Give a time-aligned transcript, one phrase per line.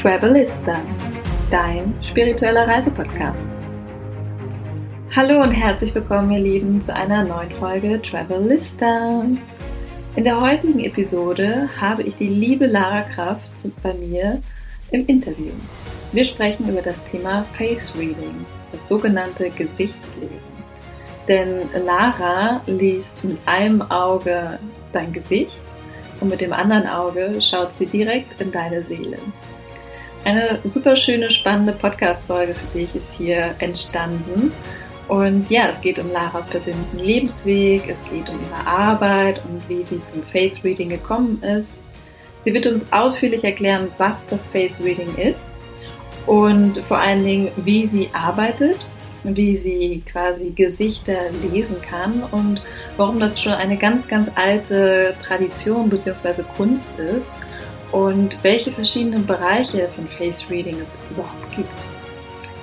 [0.00, 0.80] Travelista,
[1.50, 3.58] dein spiritueller Reisepodcast.
[5.16, 9.24] Hallo und herzlich willkommen, ihr Lieben, zu einer neuen Folge Travelista.
[10.14, 13.50] In der heutigen Episode habe ich die liebe Lara Kraft
[13.82, 14.40] bei mir
[14.92, 15.50] im Interview.
[16.12, 20.38] Wir sprechen über das Thema Face Reading, das sogenannte Gesichtslesen.
[21.26, 24.60] Denn Lara liest mit einem Auge
[24.92, 25.60] dein Gesicht
[26.20, 29.18] und mit dem anderen Auge schaut sie direkt in deine Seele.
[30.28, 34.52] Eine super schöne, spannende Podcast-Folge für dich ist hier entstanden.
[35.08, 39.82] Und ja, es geht um Laras persönlichen Lebensweg, es geht um ihre Arbeit und wie
[39.82, 41.80] sie zum Face Reading gekommen ist.
[42.44, 45.40] Sie wird uns ausführlich erklären, was das Face Reading ist
[46.26, 48.86] und vor allen Dingen, wie sie arbeitet,
[49.24, 52.60] wie sie quasi Gesichter lesen kann und
[52.98, 56.42] warum das schon eine ganz, ganz alte Tradition bzw.
[56.54, 57.32] Kunst ist
[57.92, 61.84] und welche verschiedenen Bereiche von Face Reading es überhaupt gibt.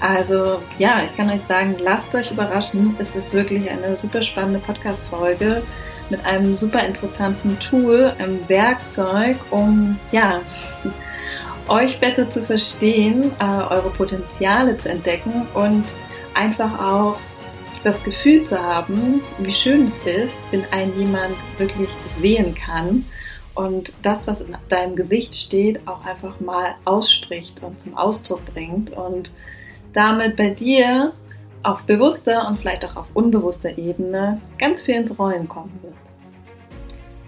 [0.02, 2.95] Also ja, ich kann euch sagen, lasst euch überraschen.
[3.00, 5.63] Es ist wirklich eine super spannende Podcast-Folge
[6.09, 10.41] mit einem super interessanten Tool, einem Werkzeug, um ja
[11.67, 15.83] euch besser zu verstehen, äh, eure Potenziale zu entdecken und
[16.35, 17.17] einfach auch
[17.83, 23.05] das Gefühl zu haben, wie schön es ist, wenn ein jemand wirklich sehen kann
[23.56, 28.92] und das, was in deinem Gesicht steht, auch einfach mal ausspricht und zum Ausdruck bringt
[28.92, 29.34] und
[29.94, 31.14] damit bei dir
[31.64, 35.94] auf bewusster und vielleicht auch auf unbewusster Ebene ganz viel ins Rollen kommen wird.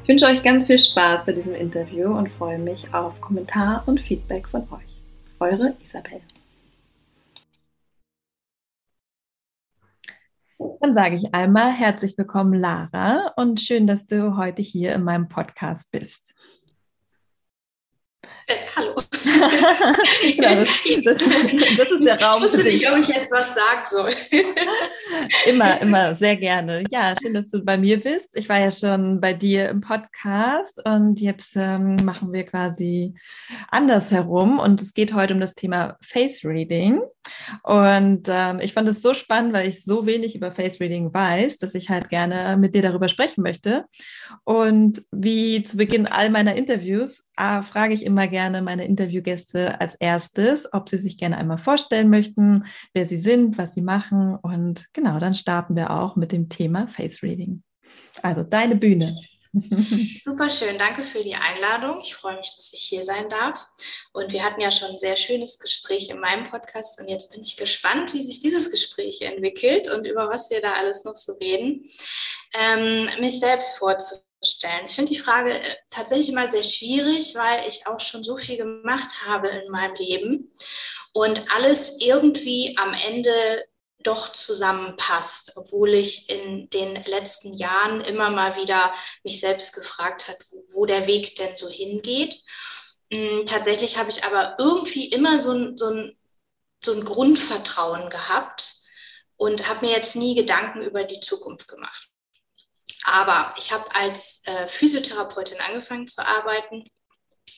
[0.04, 4.00] Ich wünsche euch ganz viel Spaß bei diesem Interview und freue mich auf Kommentar und
[4.00, 5.02] Feedback von euch.
[5.40, 6.22] Eure Isabel.
[10.60, 15.28] Dann sage ich einmal herzlich willkommen, Lara, und schön, dass du heute hier in meinem
[15.28, 16.34] Podcast bist.
[18.48, 18.96] Äh, hallo.
[20.38, 20.68] ja, das,
[21.04, 21.18] das,
[21.78, 22.44] das, ist der Raum.
[22.44, 24.12] Ich wusste nicht, ob ich etwas sagen soll.
[25.46, 26.84] immer, immer, sehr gerne.
[26.90, 28.36] Ja, schön, dass du bei mir bist.
[28.36, 33.14] Ich war ja schon bei dir im Podcast und jetzt ähm, machen wir quasi
[33.70, 37.02] andersherum und es geht heute um das Thema Face Reading.
[37.64, 41.58] Und ähm, ich fand es so spannend, weil ich so wenig über Face Reading weiß,
[41.58, 43.86] dass ich halt gerne mit dir darüber sprechen möchte.
[44.44, 49.96] Und wie zu Beginn all meiner Interviews äh, frage ich immer gerne meine Interviewgäste als
[49.96, 54.36] erstes, ob sie sich gerne einmal vorstellen möchten, wer sie sind, was sie machen.
[54.36, 57.64] Und genau, dann starten wir auch mit dem Thema Face Reading.
[58.22, 59.16] Also deine Bühne.
[60.22, 62.00] Super schön, danke für die Einladung.
[62.02, 63.68] Ich freue mich, dass ich hier sein darf.
[64.14, 67.42] Und wir hatten ja schon ein sehr schönes Gespräch in meinem Podcast und jetzt bin
[67.42, 71.34] ich gespannt, wie sich dieses Gespräch entwickelt und über was wir da alles noch so
[71.34, 71.90] reden.
[72.54, 74.86] Ähm, mich selbst vorzustellen.
[74.86, 78.58] Ich finde die Frage äh, tatsächlich immer sehr schwierig, weil ich auch schon so viel
[78.58, 80.52] gemacht habe in meinem Leben
[81.14, 83.66] und alles irgendwie am Ende
[84.08, 90.40] doch zusammenpasst, obwohl ich in den letzten Jahren immer mal wieder mich selbst gefragt habe,
[90.52, 92.42] wo, wo der Weg denn so hingeht.
[93.12, 96.18] Hm, tatsächlich habe ich aber irgendwie immer so ein, so ein,
[96.84, 98.76] so ein Grundvertrauen gehabt
[99.36, 102.10] und habe mir jetzt nie Gedanken über die Zukunft gemacht.
[103.04, 106.90] Aber ich habe als äh, Physiotherapeutin angefangen zu arbeiten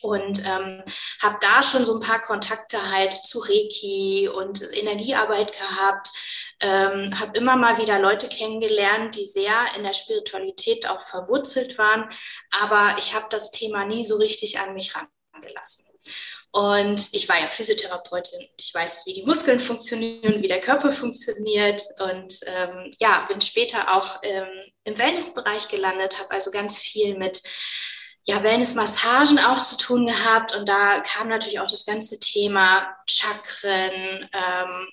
[0.02, 0.82] und ähm,
[1.22, 6.10] habe da schon so ein paar Kontakte halt zu Reiki und Energiearbeit gehabt,
[6.60, 12.08] ähm, habe immer mal wieder Leute kennengelernt, die sehr in der Spiritualität auch verwurzelt waren,
[12.62, 15.90] aber ich habe das Thema nie so richtig an mich rangelassen.
[16.52, 18.48] Und ich war ja Physiotherapeutin.
[18.58, 21.82] Ich weiß, wie die Muskeln funktionieren, wie der Körper funktioniert.
[22.00, 24.48] Und ähm, ja, bin später auch ähm,
[24.82, 27.42] im Wellnessbereich gelandet, habe also ganz viel mit
[28.24, 34.28] ja, Wellness-Massagen auch zu tun gehabt und da kam natürlich auch das ganze Thema Chakren,
[34.32, 34.88] ähm,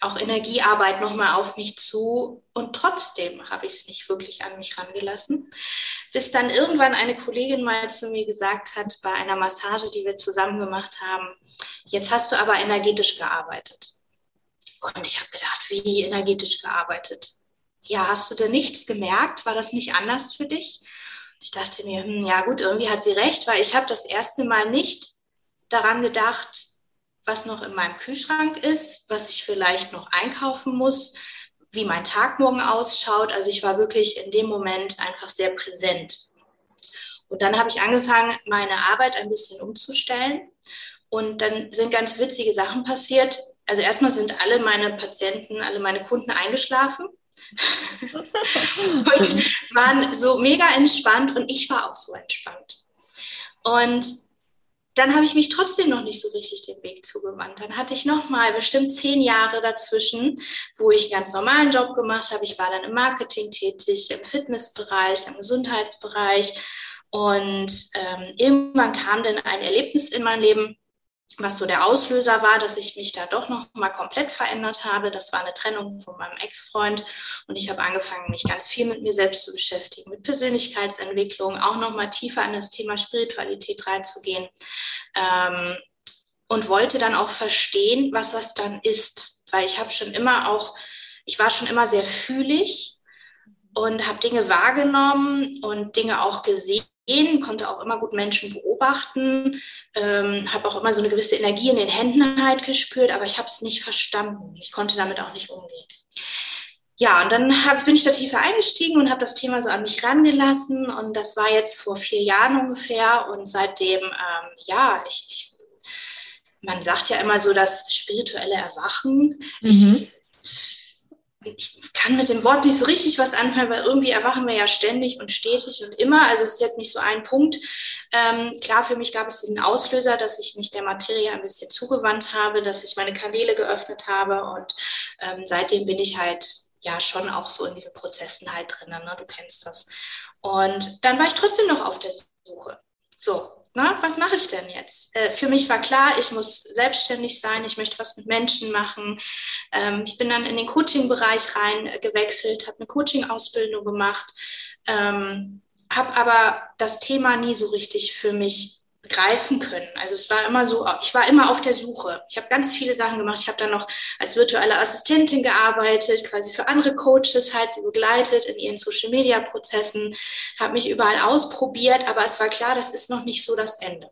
[0.00, 4.76] auch Energiearbeit nochmal auf mich zu und trotzdem habe ich es nicht wirklich an mich
[4.76, 5.52] rangelassen,
[6.12, 10.16] bis dann irgendwann eine Kollegin mal zu mir gesagt hat, bei einer Massage, die wir
[10.16, 11.28] zusammen gemacht haben,
[11.84, 13.92] jetzt hast du aber energetisch gearbeitet.
[14.80, 17.34] Und ich habe gedacht, wie energetisch gearbeitet?
[17.80, 19.46] Ja, hast du denn nichts gemerkt?
[19.46, 20.80] War das nicht anders für dich?
[21.42, 24.44] Ich dachte mir, hm, ja gut, irgendwie hat sie recht, weil ich habe das erste
[24.44, 25.14] Mal nicht
[25.70, 26.68] daran gedacht,
[27.24, 31.16] was noch in meinem Kühlschrank ist, was ich vielleicht noch einkaufen muss,
[31.72, 33.32] wie mein Tag morgen ausschaut.
[33.32, 36.16] Also ich war wirklich in dem Moment einfach sehr präsent.
[37.26, 40.48] Und dann habe ich angefangen, meine Arbeit ein bisschen umzustellen.
[41.08, 43.40] Und dann sind ganz witzige Sachen passiert.
[43.66, 47.08] Also erstmal sind alle meine Patienten, alle meine Kunden eingeschlafen
[48.14, 52.82] und waren so mega entspannt und ich war auch so entspannt.
[53.64, 54.22] Und
[54.94, 57.60] dann habe ich mich trotzdem noch nicht so richtig den Weg zugewandt.
[57.60, 60.40] Dann hatte ich noch mal bestimmt zehn Jahre dazwischen,
[60.76, 62.44] wo ich einen ganz normalen Job gemacht habe.
[62.44, 66.60] Ich war dann im Marketing tätig, im Fitnessbereich, im Gesundheitsbereich.
[67.10, 70.76] Und ähm, irgendwann kam dann ein Erlebnis in mein Leben,
[71.38, 75.10] was so der Auslöser war, dass ich mich da doch noch mal komplett verändert habe.
[75.10, 77.04] Das war eine Trennung von meinem Ex-Freund
[77.46, 81.76] und ich habe angefangen, mich ganz viel mit mir selbst zu beschäftigen, mit Persönlichkeitsentwicklung, auch
[81.76, 84.48] noch mal tiefer an das Thema Spiritualität reinzugehen
[85.16, 85.76] ähm,
[86.48, 90.74] und wollte dann auch verstehen, was das dann ist, weil ich habe schon immer auch,
[91.24, 92.98] ich war schon immer sehr fühlig
[93.74, 96.84] und habe Dinge wahrgenommen und Dinge auch gesehen
[97.40, 99.60] konnte auch immer gut Menschen beobachten,
[99.94, 103.38] ähm, habe auch immer so eine gewisse Energie in den Händen halt gespürt, aber ich
[103.38, 104.56] habe es nicht verstanden.
[104.60, 105.86] Ich konnte damit auch nicht umgehen.
[106.98, 109.82] Ja, und dann hab, bin ich da tiefer eingestiegen und habe das Thema so an
[109.82, 115.26] mich rangelassen und das war jetzt vor vier Jahren ungefähr und seitdem, ähm, ja, ich,
[115.28, 115.58] ich,
[116.60, 119.36] man sagt ja immer so das spirituelle Erwachen.
[119.62, 119.96] Mhm.
[119.98, 120.12] Ich,
[121.44, 124.66] ich kann mit dem Wort nicht so richtig was anfangen, weil irgendwie erwachen wir ja
[124.66, 126.28] ständig und stetig und immer.
[126.28, 127.56] Also es ist jetzt nicht so ein Punkt.
[128.12, 131.70] Ähm, klar, für mich gab es diesen Auslöser, dass ich mich der Materie ein bisschen
[131.70, 134.74] zugewandt habe, dass ich meine Kanäle geöffnet habe und
[135.20, 136.46] ähm, seitdem bin ich halt
[136.80, 138.90] ja schon auch so in diesen Prozessen halt drin.
[138.90, 139.16] Ne?
[139.18, 139.88] Du kennst das.
[140.40, 142.12] Und dann war ich trotzdem noch auf der
[142.44, 142.81] Suche.
[143.74, 145.16] Na, was mache ich denn jetzt?
[145.16, 149.18] Äh, für mich war klar, ich muss selbstständig sein, ich möchte was mit Menschen machen.
[149.72, 154.26] Ähm, ich bin dann in den Coaching-Bereich rein gewechselt, habe eine Coaching-Ausbildung gemacht,
[154.86, 159.88] ähm, habe aber das Thema nie so richtig für mich greifen können.
[159.96, 162.22] Also es war immer so, ich war immer auf der Suche.
[162.28, 163.40] Ich habe ganz viele Sachen gemacht.
[163.40, 163.86] Ich habe dann noch
[164.18, 170.14] als virtuelle Assistentin gearbeitet, quasi für andere Coaches halt sie begleitet in ihren Social-Media-Prozessen,
[170.60, 174.08] habe mich überall ausprobiert, aber es war klar, das ist noch nicht so das Ende.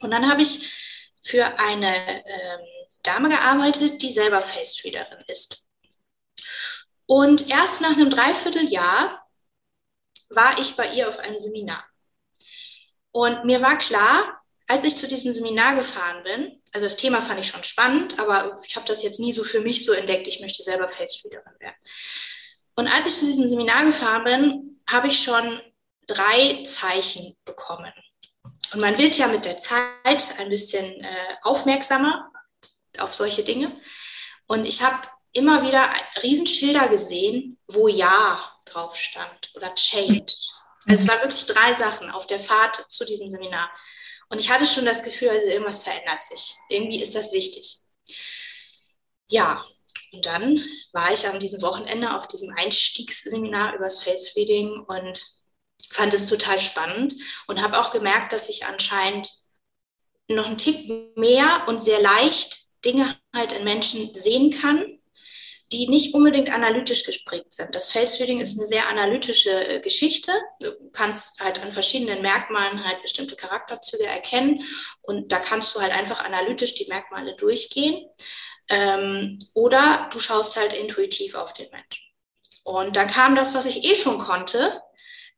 [0.00, 0.70] Und dann habe ich
[1.20, 1.94] für eine
[2.26, 2.60] ähm,
[3.02, 5.64] Dame gearbeitet, die selber Face-Readerin ist.
[7.06, 9.26] Und erst nach einem Dreivierteljahr
[10.30, 11.84] war ich bei ihr auf einem Seminar.
[13.12, 17.38] Und mir war klar, als ich zu diesem Seminar gefahren bin, also das Thema fand
[17.40, 20.40] ich schon spannend, aber ich habe das jetzt nie so für mich so entdeckt, ich
[20.40, 21.76] möchte selber Face-Readerin werden.
[22.74, 25.60] Und als ich zu diesem Seminar gefahren bin, habe ich schon
[26.06, 27.92] drei Zeichen bekommen.
[28.72, 32.32] Und man wird ja mit der Zeit ein bisschen äh, aufmerksamer
[32.98, 33.78] auf solche Dinge.
[34.46, 35.88] Und ich habe immer wieder
[36.22, 40.32] Riesenschilder gesehen, wo Ja drauf stand oder Change
[40.86, 43.70] also es waren wirklich drei Sachen auf der Fahrt zu diesem Seminar.
[44.28, 46.56] Und ich hatte schon das Gefühl, also irgendwas verändert sich.
[46.68, 47.78] Irgendwie ist das wichtig.
[49.28, 49.64] Ja,
[50.12, 50.62] und dann
[50.92, 55.24] war ich an diesem Wochenende auf diesem Einstiegsseminar übers Face Reading und
[55.90, 57.14] fand es total spannend
[57.46, 59.30] und habe auch gemerkt, dass ich anscheinend
[60.28, 65.01] noch einen Tick mehr und sehr leicht Dinge halt in Menschen sehen kann
[65.72, 67.74] die nicht unbedingt analytisch gesprägt sind.
[67.74, 70.30] Das Face Reading ist eine sehr analytische äh, Geschichte.
[70.60, 74.64] Du kannst halt an verschiedenen Merkmalen halt bestimmte Charakterzüge erkennen
[75.00, 78.06] und da kannst du halt einfach analytisch die Merkmale durchgehen.
[78.68, 82.04] Ähm, oder du schaust halt intuitiv auf den Menschen.
[82.64, 84.80] Und dann kam das, was ich eh schon konnte,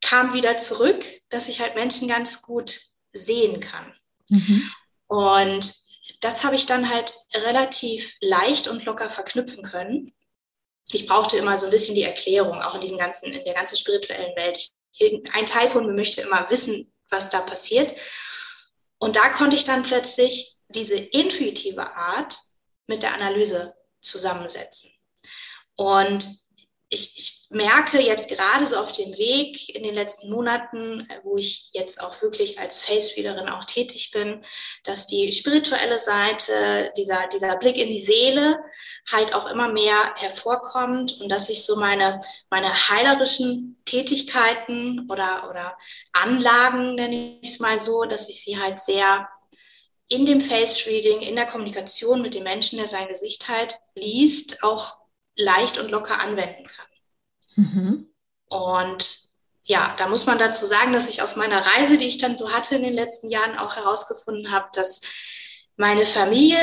[0.02, 2.80] kam wieder zurück, dass ich halt Menschen ganz gut
[3.12, 3.94] sehen kann.
[4.28, 4.70] Mhm.
[5.06, 5.74] Und
[6.20, 10.13] das habe ich dann halt relativ leicht und locker verknüpfen können
[10.92, 13.76] ich brauchte immer so ein bisschen die Erklärung, auch in diesen ganzen, in der ganzen
[13.76, 14.70] spirituellen Welt.
[15.32, 17.94] ein Teil von mir möchte immer wissen, was da passiert.
[18.98, 22.38] Und da konnte ich dann plötzlich diese intuitive Art
[22.86, 24.90] mit der Analyse zusammensetzen.
[25.76, 26.28] Und
[26.88, 31.70] ich, ich, merke jetzt gerade so auf dem Weg in den letzten Monaten, wo ich
[31.72, 34.44] jetzt auch wirklich als Face-Readerin auch tätig bin,
[34.82, 38.58] dass die spirituelle Seite, dieser, dieser Blick in die Seele
[39.10, 42.20] halt auch immer mehr hervorkommt und dass ich so meine,
[42.50, 45.78] meine heilerischen Tätigkeiten oder, oder
[46.12, 49.28] Anlagen, nenne ich es mal so, dass ich sie halt sehr
[50.08, 54.98] in dem Face-Reading, in der Kommunikation mit dem Menschen, der sein Gesicht halt liest, auch
[55.36, 56.86] leicht und locker anwenden kann.
[57.56, 58.08] Mhm.
[58.48, 59.18] Und
[59.62, 62.52] ja, da muss man dazu sagen, dass ich auf meiner Reise, die ich dann so
[62.52, 65.00] hatte in den letzten Jahren, auch herausgefunden habe, dass
[65.76, 66.58] meine Familie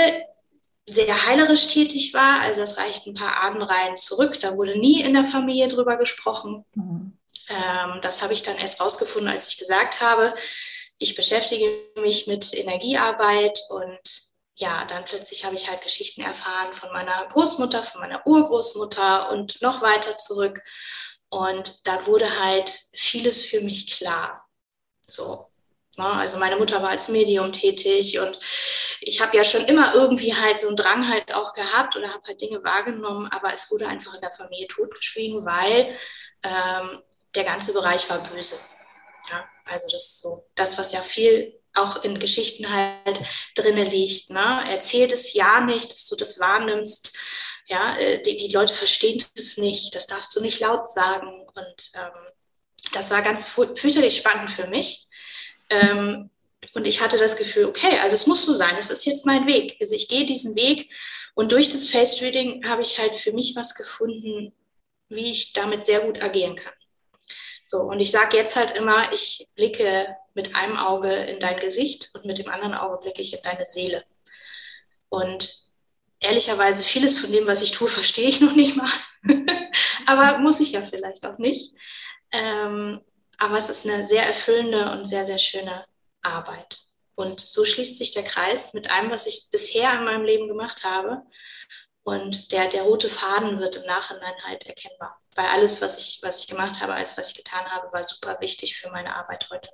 [0.88, 2.41] sehr heilerisch tätig war.
[2.41, 4.39] Also es reicht ein paar Abendreihen zurück.
[4.39, 6.65] Da wurde nie in der Familie drüber gesprochen.
[6.75, 7.17] Mhm.
[7.50, 10.33] Ähm, das habe ich dann erst rausgefunden, als ich gesagt habe,
[10.98, 14.00] ich beschäftige mich mit Energiearbeit und
[14.55, 19.62] ja, dann plötzlich habe ich halt Geschichten erfahren von meiner Großmutter, von meiner Urgroßmutter und
[19.62, 20.62] noch weiter zurück.
[21.29, 24.48] Und da wurde halt vieles für mich klar.
[25.01, 25.48] So.
[25.98, 26.05] Ne?
[26.05, 28.39] Also meine Mutter war als Medium tätig und
[29.01, 32.24] ich habe ja schon immer irgendwie halt so einen Drang halt auch gehabt oder habe
[32.27, 35.98] halt Dinge wahrgenommen, aber es wurde einfach in der Familie totgeschwiegen, weil
[36.43, 37.01] ähm,
[37.36, 38.60] der ganze Bereich war böse.
[39.29, 43.21] Ja, also das ist so das, was ja viel auch in Geschichten halt
[43.55, 44.29] drinne liegt.
[44.29, 44.63] Ne?
[44.69, 47.15] Erzählt es ja nicht, dass du das wahrnimmst.
[47.67, 51.45] Ja, äh, die, die Leute verstehen es nicht, das darfst du nicht laut sagen.
[51.53, 52.33] Und ähm,
[52.91, 55.07] das war ganz fürchterlich spannend für mich.
[55.69, 56.29] Ähm,
[56.73, 59.47] und ich hatte das Gefühl, okay, also es muss so sein, es ist jetzt mein
[59.47, 59.77] Weg.
[59.79, 60.89] Also ich gehe diesen Weg
[61.33, 64.53] und durch das Face Reading habe ich halt für mich was gefunden,
[65.09, 66.73] wie ich damit sehr gut agieren kann.
[67.65, 72.11] So, und ich sage jetzt halt immer, ich blicke mit einem Auge in dein Gesicht
[72.13, 74.03] und mit dem anderen Auge blicke ich in deine Seele.
[75.09, 75.63] Und
[76.19, 78.89] ehrlicherweise, vieles von dem, was ich tue, verstehe ich noch nicht mal.
[80.05, 81.75] Aber muss ich ja vielleicht auch nicht.
[82.31, 83.01] Ähm,
[83.38, 85.83] aber es ist eine sehr erfüllende und sehr, sehr schöne
[86.21, 86.79] Arbeit.
[87.15, 90.83] Und so schließt sich der Kreis mit allem, was ich bisher in meinem Leben gemacht
[90.83, 91.23] habe.
[92.03, 95.19] Und der, der rote Faden wird im Nachhinein halt erkennbar.
[95.35, 98.39] Weil alles, was ich, was ich gemacht habe, alles, was ich getan habe, war super
[98.41, 99.69] wichtig für meine Arbeit heute.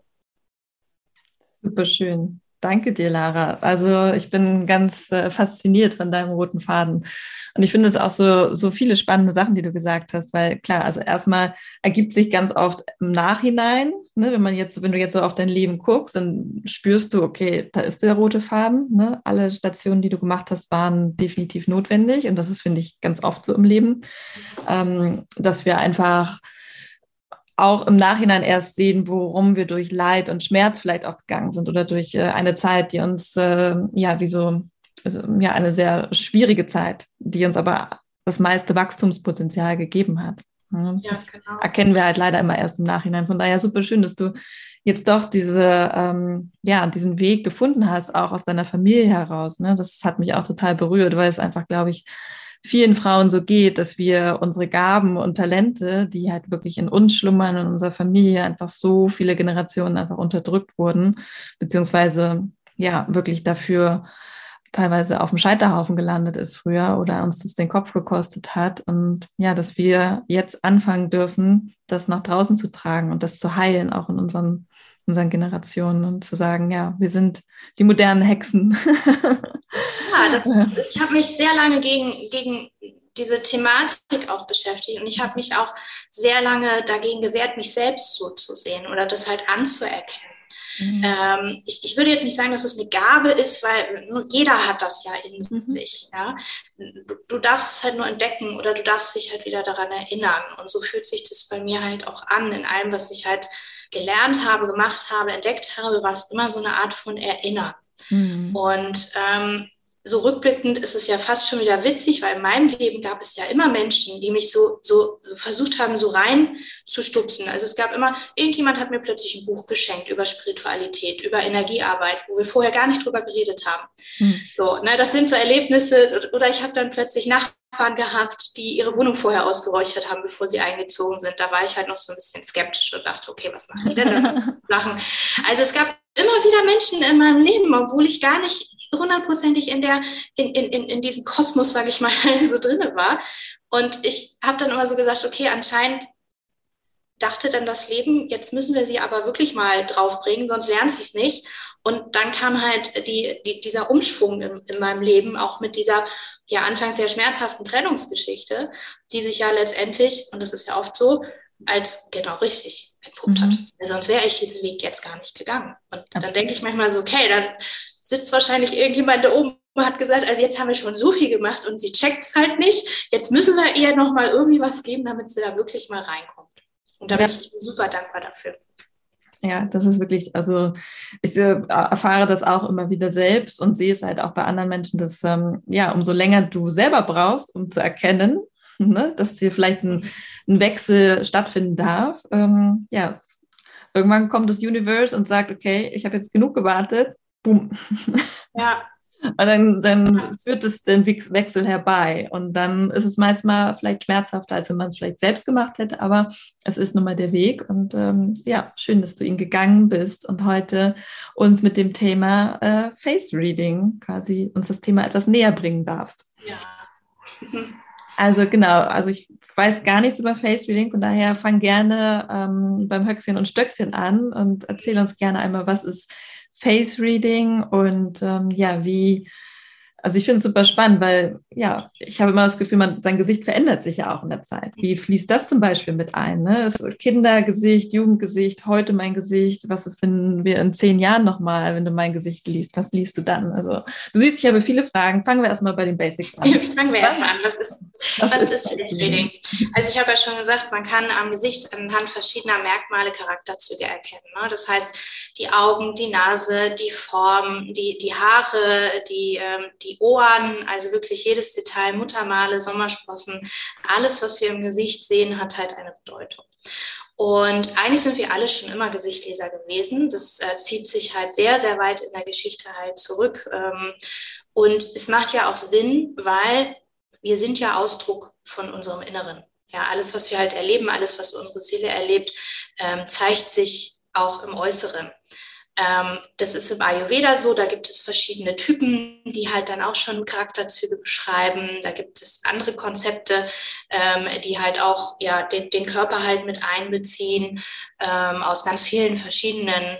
[1.62, 2.42] Super schön.
[2.60, 3.60] Danke dir, Lara.
[3.62, 7.06] Also ich bin ganz äh, fasziniert von deinem roten Faden.
[7.56, 10.58] Und ich finde es auch so, so viele spannende Sachen, die du gesagt hast, weil
[10.60, 14.98] klar, also erstmal ergibt sich ganz oft im Nachhinein, ne, wenn man jetzt, wenn du
[14.98, 18.88] jetzt so auf dein Leben guckst, dann spürst du, okay, da ist der rote Faden.
[18.92, 19.22] Ne?
[19.24, 22.28] Alle Stationen, die du gemacht hast, waren definitiv notwendig.
[22.28, 24.02] Und das ist, finde ich, ganz oft so im Leben,
[24.68, 26.40] ähm, dass wir einfach
[27.58, 31.68] auch im Nachhinein erst sehen, worum wir durch Leid und Schmerz vielleicht auch gegangen sind
[31.68, 34.62] oder durch äh, eine Zeit, die uns, äh, ja, wie so,
[35.04, 40.42] also, ja, eine sehr schwierige Zeit, die uns aber das meiste Wachstumspotenzial gegeben hat.
[40.72, 41.60] Ja, das genau.
[41.62, 43.26] erkennen wir halt leider immer erst im Nachhinein.
[43.26, 44.34] Von daher super schön, dass du
[44.84, 49.60] jetzt doch diese, ähm, ja, diesen Weg gefunden hast, auch aus deiner Familie heraus.
[49.60, 49.76] Ne?
[49.76, 52.06] Das hat mich auch total berührt, weil es einfach, glaube ich,
[52.66, 57.16] vielen Frauen so geht, dass wir unsere Gaben und Talente, die halt wirklich in uns
[57.16, 61.16] schlummern, in unserer Familie einfach so viele Generationen einfach unterdrückt wurden,
[61.60, 64.06] beziehungsweise ja, wirklich dafür
[64.72, 68.82] teilweise auf dem Scheiterhaufen gelandet ist früher oder uns das den Kopf gekostet hat.
[68.82, 73.56] Und ja, dass wir jetzt anfangen dürfen, das nach draußen zu tragen und das zu
[73.56, 74.68] heilen, auch in unseren,
[75.08, 77.42] unseren Generationen und zu sagen, ja, wir sind
[77.80, 78.78] die modernen Hexen.
[80.10, 80.46] Ja, das,
[80.76, 82.70] das ich habe mich sehr lange gegen, gegen
[83.18, 85.74] diese Thematik auch beschäftigt und ich habe mich auch
[86.10, 90.28] sehr lange dagegen gewehrt, mich selbst so zu sehen oder das halt anzuerkennen.
[90.80, 91.04] Mhm.
[91.04, 94.82] Ähm, ich, ich, würde jetzt nicht sagen, dass es eine Gabe ist, weil jeder hat
[94.82, 95.72] das ja in mhm.
[95.72, 96.08] sich.
[96.14, 96.38] Ja?
[96.78, 100.42] Du, du, darfst es halt nur entdecken oder du darfst dich halt wieder daran erinnern.
[100.60, 102.52] Und so fühlt sich das bei mir halt auch an.
[102.52, 103.48] In allem, was ich halt
[103.92, 107.74] gelernt habe, gemacht habe, entdeckt habe, war es immer so eine Art von Erinnern.
[108.10, 108.56] Mhm.
[108.56, 109.70] Und ähm,
[110.08, 113.36] so rückblickend ist es ja fast schon wieder witzig, weil in meinem Leben gab es
[113.36, 117.50] ja immer Menschen, die mich so, so, so versucht haben, so rein zu stupsen.
[117.50, 122.20] Also es gab immer, irgendjemand hat mir plötzlich ein Buch geschenkt über Spiritualität, über Energiearbeit,
[122.28, 123.88] wo wir vorher gar nicht drüber geredet haben.
[124.18, 124.42] Hm.
[124.56, 126.30] So, ne, das sind so Erlebnisse.
[126.34, 127.28] Oder ich habe dann plötzlich
[127.72, 131.36] Nachbarn gehabt, die ihre Wohnung vorher ausgeräuchert haben, bevor sie eingezogen sind.
[131.38, 133.96] Da war ich halt noch so ein bisschen skeptisch und dachte, okay, was machen die
[133.96, 134.60] denn?
[134.68, 135.00] Lachen.
[135.50, 139.82] Also es gab immer wieder Menschen in meinem Leben, obwohl ich gar nicht hundertprozentig in
[139.82, 140.02] der,
[140.36, 142.12] in, in, in diesem Kosmos, sage ich mal,
[142.44, 143.20] so drinne war.
[143.70, 146.06] Und ich habe dann immer so gesagt, okay, anscheinend
[147.20, 151.02] dachte dann das Leben, jetzt müssen wir sie aber wirklich mal draufbringen, sonst lernt sie
[151.02, 151.48] es nicht.
[151.84, 156.04] Und dann kam halt die, die, dieser Umschwung in, in meinem Leben, auch mit dieser
[156.48, 158.72] ja anfangs sehr schmerzhaften Trennungsgeschichte,
[159.12, 161.24] die sich ja letztendlich, und das ist ja oft so,
[161.66, 163.70] als genau richtig entpuppt mhm.
[163.80, 163.88] hat.
[163.88, 165.76] Sonst wäre ich diesen Weg jetzt gar nicht gegangen.
[165.92, 166.24] Und Absolut.
[166.24, 167.46] dann denke ich manchmal so, okay, das,
[168.08, 171.30] sitzt wahrscheinlich irgendjemand da oben und hat gesagt, also jetzt haben wir schon so viel
[171.30, 173.08] gemacht und sie checkt es halt nicht.
[173.12, 176.48] Jetzt müssen wir ihr noch mal irgendwie was geben, damit sie da wirklich mal reinkommt.
[177.00, 178.58] Und da bin ich super dankbar dafür.
[179.42, 180.74] Ja, das ist wirklich, also
[181.22, 184.70] ich äh, erfahre das auch immer wieder selbst und sehe es halt auch bei anderen
[184.70, 188.40] Menschen, dass ähm, ja, umso länger du selber brauchst, um zu erkennen,
[188.80, 190.06] ne, dass hier vielleicht ein,
[190.48, 193.22] ein Wechsel stattfinden darf, ähm, ja,
[193.94, 197.72] irgendwann kommt das Universe und sagt, okay, ich habe jetzt genug gewartet, boom.
[198.56, 198.84] Ja.
[199.24, 202.28] Und dann, dann führt es den Wechsel herbei.
[202.32, 206.02] Und dann ist es manchmal vielleicht schmerzhafter, als wenn man es vielleicht selbst gemacht hätte,
[206.02, 206.30] aber
[206.64, 207.68] es ist nun mal der Weg.
[207.70, 210.96] Und ähm, ja, schön, dass du ihn gegangen bist und heute
[211.36, 216.30] uns mit dem Thema äh, Face Reading quasi uns das Thema etwas näher bringen darfst.
[216.46, 216.56] Ja.
[218.20, 222.88] Also genau, also ich weiß gar nichts über Face Reading, von daher fang gerne ähm,
[222.88, 226.12] beim Höchstchen und Stöckchen an und erzähl uns gerne einmal, was ist
[226.60, 229.30] Face Reading und ähm, ja, wie
[230.08, 233.18] also ich finde es super spannend, weil ja, ich habe immer das Gefühl, man, sein
[233.18, 234.72] Gesicht verändert sich ja auch in der Zeit.
[234.78, 236.44] Wie fließt das zum Beispiel mit ein?
[236.44, 236.72] Ne?
[236.98, 239.68] Kindergesicht, Jugendgesicht, heute mein Gesicht.
[239.68, 242.78] Was ist, wenn wir in zehn Jahren nochmal, wenn du mein Gesicht liest?
[242.78, 243.52] Was liest du dann?
[243.52, 243.82] Also
[244.14, 245.26] du siehst, ich habe viele Fragen.
[245.26, 246.54] Fangen wir erstmal bei den Basics an.
[246.76, 247.38] Fangen wir erstmal an.
[247.44, 247.76] Was ist,
[248.22, 249.30] was, was ist, Reading?
[249.74, 254.24] Also ich habe ja schon gesagt, man kann am Gesicht anhand verschiedener Merkmale Charakterzüge erkennen.
[254.42, 254.48] Ne?
[254.50, 254.98] Das heißt,
[255.38, 261.26] die Augen, die Nase, die Form, die, die Haare, die, ähm, die Ohren, also wirklich
[261.26, 263.50] jedes Detail, Muttermale, Sommersprossen,
[263.96, 266.46] alles, was wir im Gesicht sehen, hat halt eine Bedeutung.
[267.16, 270.10] Und eigentlich sind wir alle schon immer Gesichtleser gewesen.
[270.12, 273.50] Das äh, zieht sich halt sehr, sehr weit in der Geschichte halt zurück.
[273.52, 273.94] Ähm,
[274.54, 276.76] und es macht ja auch Sinn, weil
[277.22, 279.44] wir sind ja Ausdruck von unserem Inneren.
[279.70, 282.32] Ja, alles, was wir halt erleben, alles, was unsere Seele erlebt,
[282.78, 285.12] ähm, zeigt sich auch im Äußeren.
[285.78, 289.96] Ähm, das ist im Ayurveda so, da gibt es verschiedene Typen, die halt dann auch
[289.96, 291.80] schon Charakterzüge beschreiben.
[291.84, 293.48] Da gibt es andere Konzepte,
[293.92, 297.64] ähm, die halt auch ja, den, den Körper halt mit einbeziehen,
[298.00, 300.00] ähm, aus ganz vielen verschiedenen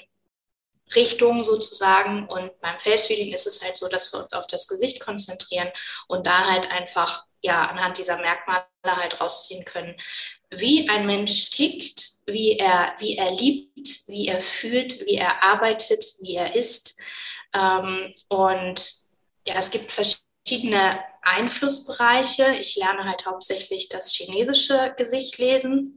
[0.96, 2.28] Richtungen sozusagen.
[2.28, 5.70] Und beim Face Reading ist es halt so, dass wir uns auf das Gesicht konzentrieren
[6.08, 9.96] und da halt einfach ja anhand dieser Merkmale halt rausziehen können,
[10.50, 16.06] wie ein Mensch tickt, wie er, wie er liebt, wie er fühlt, wie er arbeitet,
[16.22, 16.98] wie er ist.
[17.54, 18.94] Ähm, und
[19.46, 22.56] ja, es gibt verschiedene Einflussbereiche.
[22.60, 25.97] Ich lerne halt hauptsächlich das chinesische Gesicht lesen.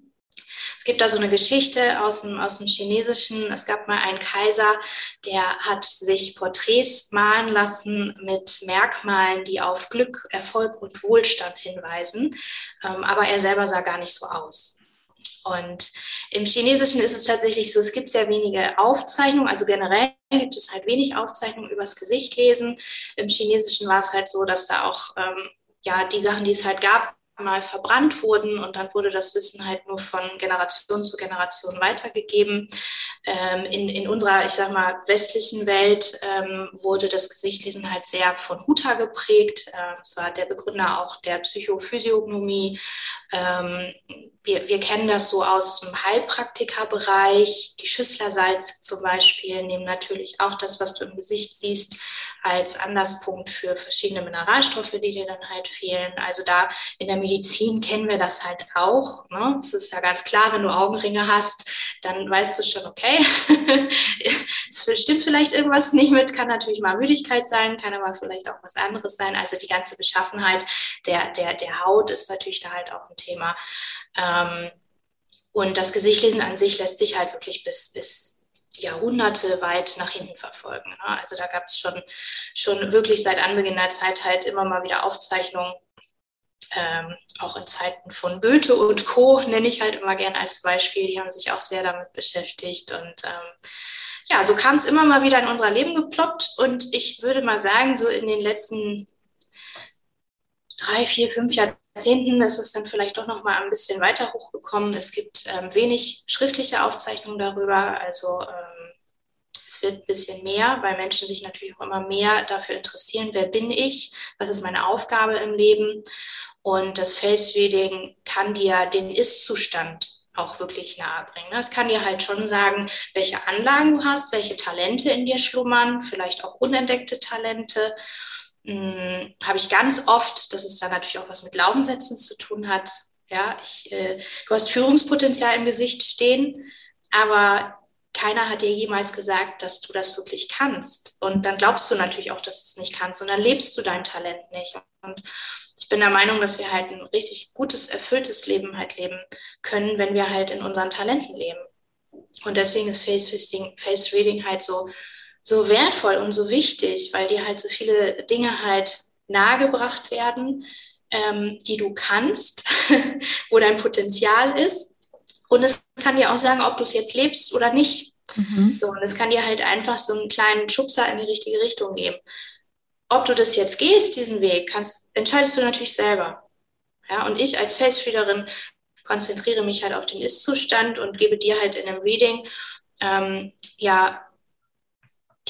[0.81, 3.53] Es gibt da so eine Geschichte aus dem, aus dem Chinesischen.
[3.53, 4.81] Es gab mal einen Kaiser,
[5.27, 12.35] der hat sich Porträts malen lassen mit Merkmalen, die auf Glück, Erfolg und Wohlstand hinweisen.
[12.83, 14.79] Ähm, aber er selber sah gar nicht so aus.
[15.45, 15.91] Und
[16.31, 20.73] im Chinesischen ist es tatsächlich so, es gibt sehr wenige Aufzeichnungen, also generell gibt es
[20.73, 22.79] halt wenig Aufzeichnungen übers Gesicht lesen.
[23.17, 25.51] Im Chinesischen war es halt so, dass da auch ähm,
[25.83, 29.67] ja die Sachen, die es halt gab, mal verbrannt wurden und dann wurde das Wissen
[29.67, 32.69] halt nur von Generation zu Generation weitergegeben.
[33.25, 38.35] Ähm, in, in unserer, ich sag mal, westlichen Welt ähm, wurde das Gesichtlesen halt sehr
[38.37, 39.69] von Huta geprägt.
[39.69, 42.81] Äh, das war der Begründer auch der Psychophysiognomie.
[43.33, 43.95] Ähm,
[44.43, 47.75] wir, wir kennen das so aus dem Heilpraktikerbereich.
[47.79, 51.97] Die Schüsslersalze zum Beispiel nehmen natürlich auch das, was du im Gesicht siehst,
[52.43, 56.13] als Anlasspunkt für verschiedene Mineralstoffe, die dir dann halt fehlen.
[56.17, 59.29] Also da in der Medizin kennen wir das halt auch.
[59.29, 59.59] Ne?
[59.61, 61.69] Es ist ja ganz klar, wenn du Augenringe hast,
[62.01, 63.19] dann weißt du schon, okay,
[64.25, 68.63] es stimmt vielleicht irgendwas nicht mit, kann natürlich mal Müdigkeit sein, kann aber vielleicht auch
[68.63, 69.37] was anderes sein.
[69.37, 70.65] Also die ganze Beschaffenheit
[71.05, 73.55] der, der, der Haut ist natürlich da halt auch ein Thema.
[74.17, 74.30] Ähm,
[75.53, 78.39] und das Gesichtlesen an sich lässt sich halt wirklich bis, bis
[78.73, 80.91] Jahrhunderte weit nach hinten verfolgen.
[80.91, 81.21] Ne?
[81.21, 82.03] Also da gab es schon,
[82.55, 85.75] schon wirklich seit Anbeginn der Zeit halt immer mal wieder Aufzeichnungen,
[86.73, 89.41] ähm, auch in Zeiten von Goethe und Co.
[89.41, 91.07] nenne ich halt immer gern als Beispiel.
[91.07, 93.69] Die haben sich auch sehr damit beschäftigt und ähm,
[94.31, 97.61] ja, so kam es immer mal wieder in unser Leben geploppt und ich würde mal
[97.61, 99.09] sagen, so in den letzten
[100.79, 104.33] drei, vier, fünf Jahren Jahrzehnten ist es dann vielleicht doch noch mal ein bisschen weiter
[104.33, 104.95] hochgekommen.
[104.95, 108.93] Es gibt ähm, wenig schriftliche Aufzeichnungen darüber, also ähm,
[109.53, 113.47] es wird ein bisschen mehr, weil Menschen sich natürlich auch immer mehr dafür interessieren, wer
[113.47, 116.03] bin ich, was ist meine Aufgabe im Leben.
[116.63, 121.53] Und das Face Reading kann dir den Ist-Zustand auch wirklich nahebringen.
[121.53, 126.03] Es kann dir halt schon sagen, welche Anlagen du hast, welche Talente in dir schlummern,
[126.03, 127.95] vielleicht auch unentdeckte Talente
[128.67, 132.91] habe ich ganz oft, dass es da natürlich auch was mit Glaubenssätzen zu tun hat.
[133.29, 136.71] Ja, ich, äh, du hast Führungspotenzial im Gesicht stehen,
[137.11, 137.79] aber
[138.13, 141.17] keiner hat dir jemals gesagt, dass du das wirklich kannst.
[141.21, 143.83] Und dann glaubst du natürlich auch, dass du es nicht kannst und dann lebst du
[143.83, 144.75] dein Talent nicht.
[145.03, 145.23] Und
[145.79, 149.19] ich bin der Meinung, dass wir halt ein richtig gutes, erfülltes Leben halt leben
[149.63, 151.61] können, wenn wir halt in unseren Talenten leben.
[152.45, 154.89] Und deswegen ist Face Reading, Face Reading halt so
[155.43, 160.65] so wertvoll und so wichtig, weil dir halt so viele Dinge halt nahegebracht werden,
[161.11, 162.65] ähm, die du kannst,
[163.51, 164.95] wo dein Potenzial ist.
[165.49, 168.15] Und es kann dir auch sagen, ob du es jetzt lebst oder nicht.
[168.37, 168.77] Mhm.
[168.79, 171.95] So, und es kann dir halt einfach so einen kleinen Schubser in die richtige Richtung
[171.95, 172.17] geben.
[173.09, 176.49] Ob du das jetzt gehst, diesen Weg, kannst, entscheidest du natürlich selber.
[177.09, 178.47] Ja, und ich als Face-Readerin
[179.03, 182.47] konzentriere mich halt auf den Ist-Zustand und gebe dir halt in einem Reading
[183.01, 184.25] ähm, ja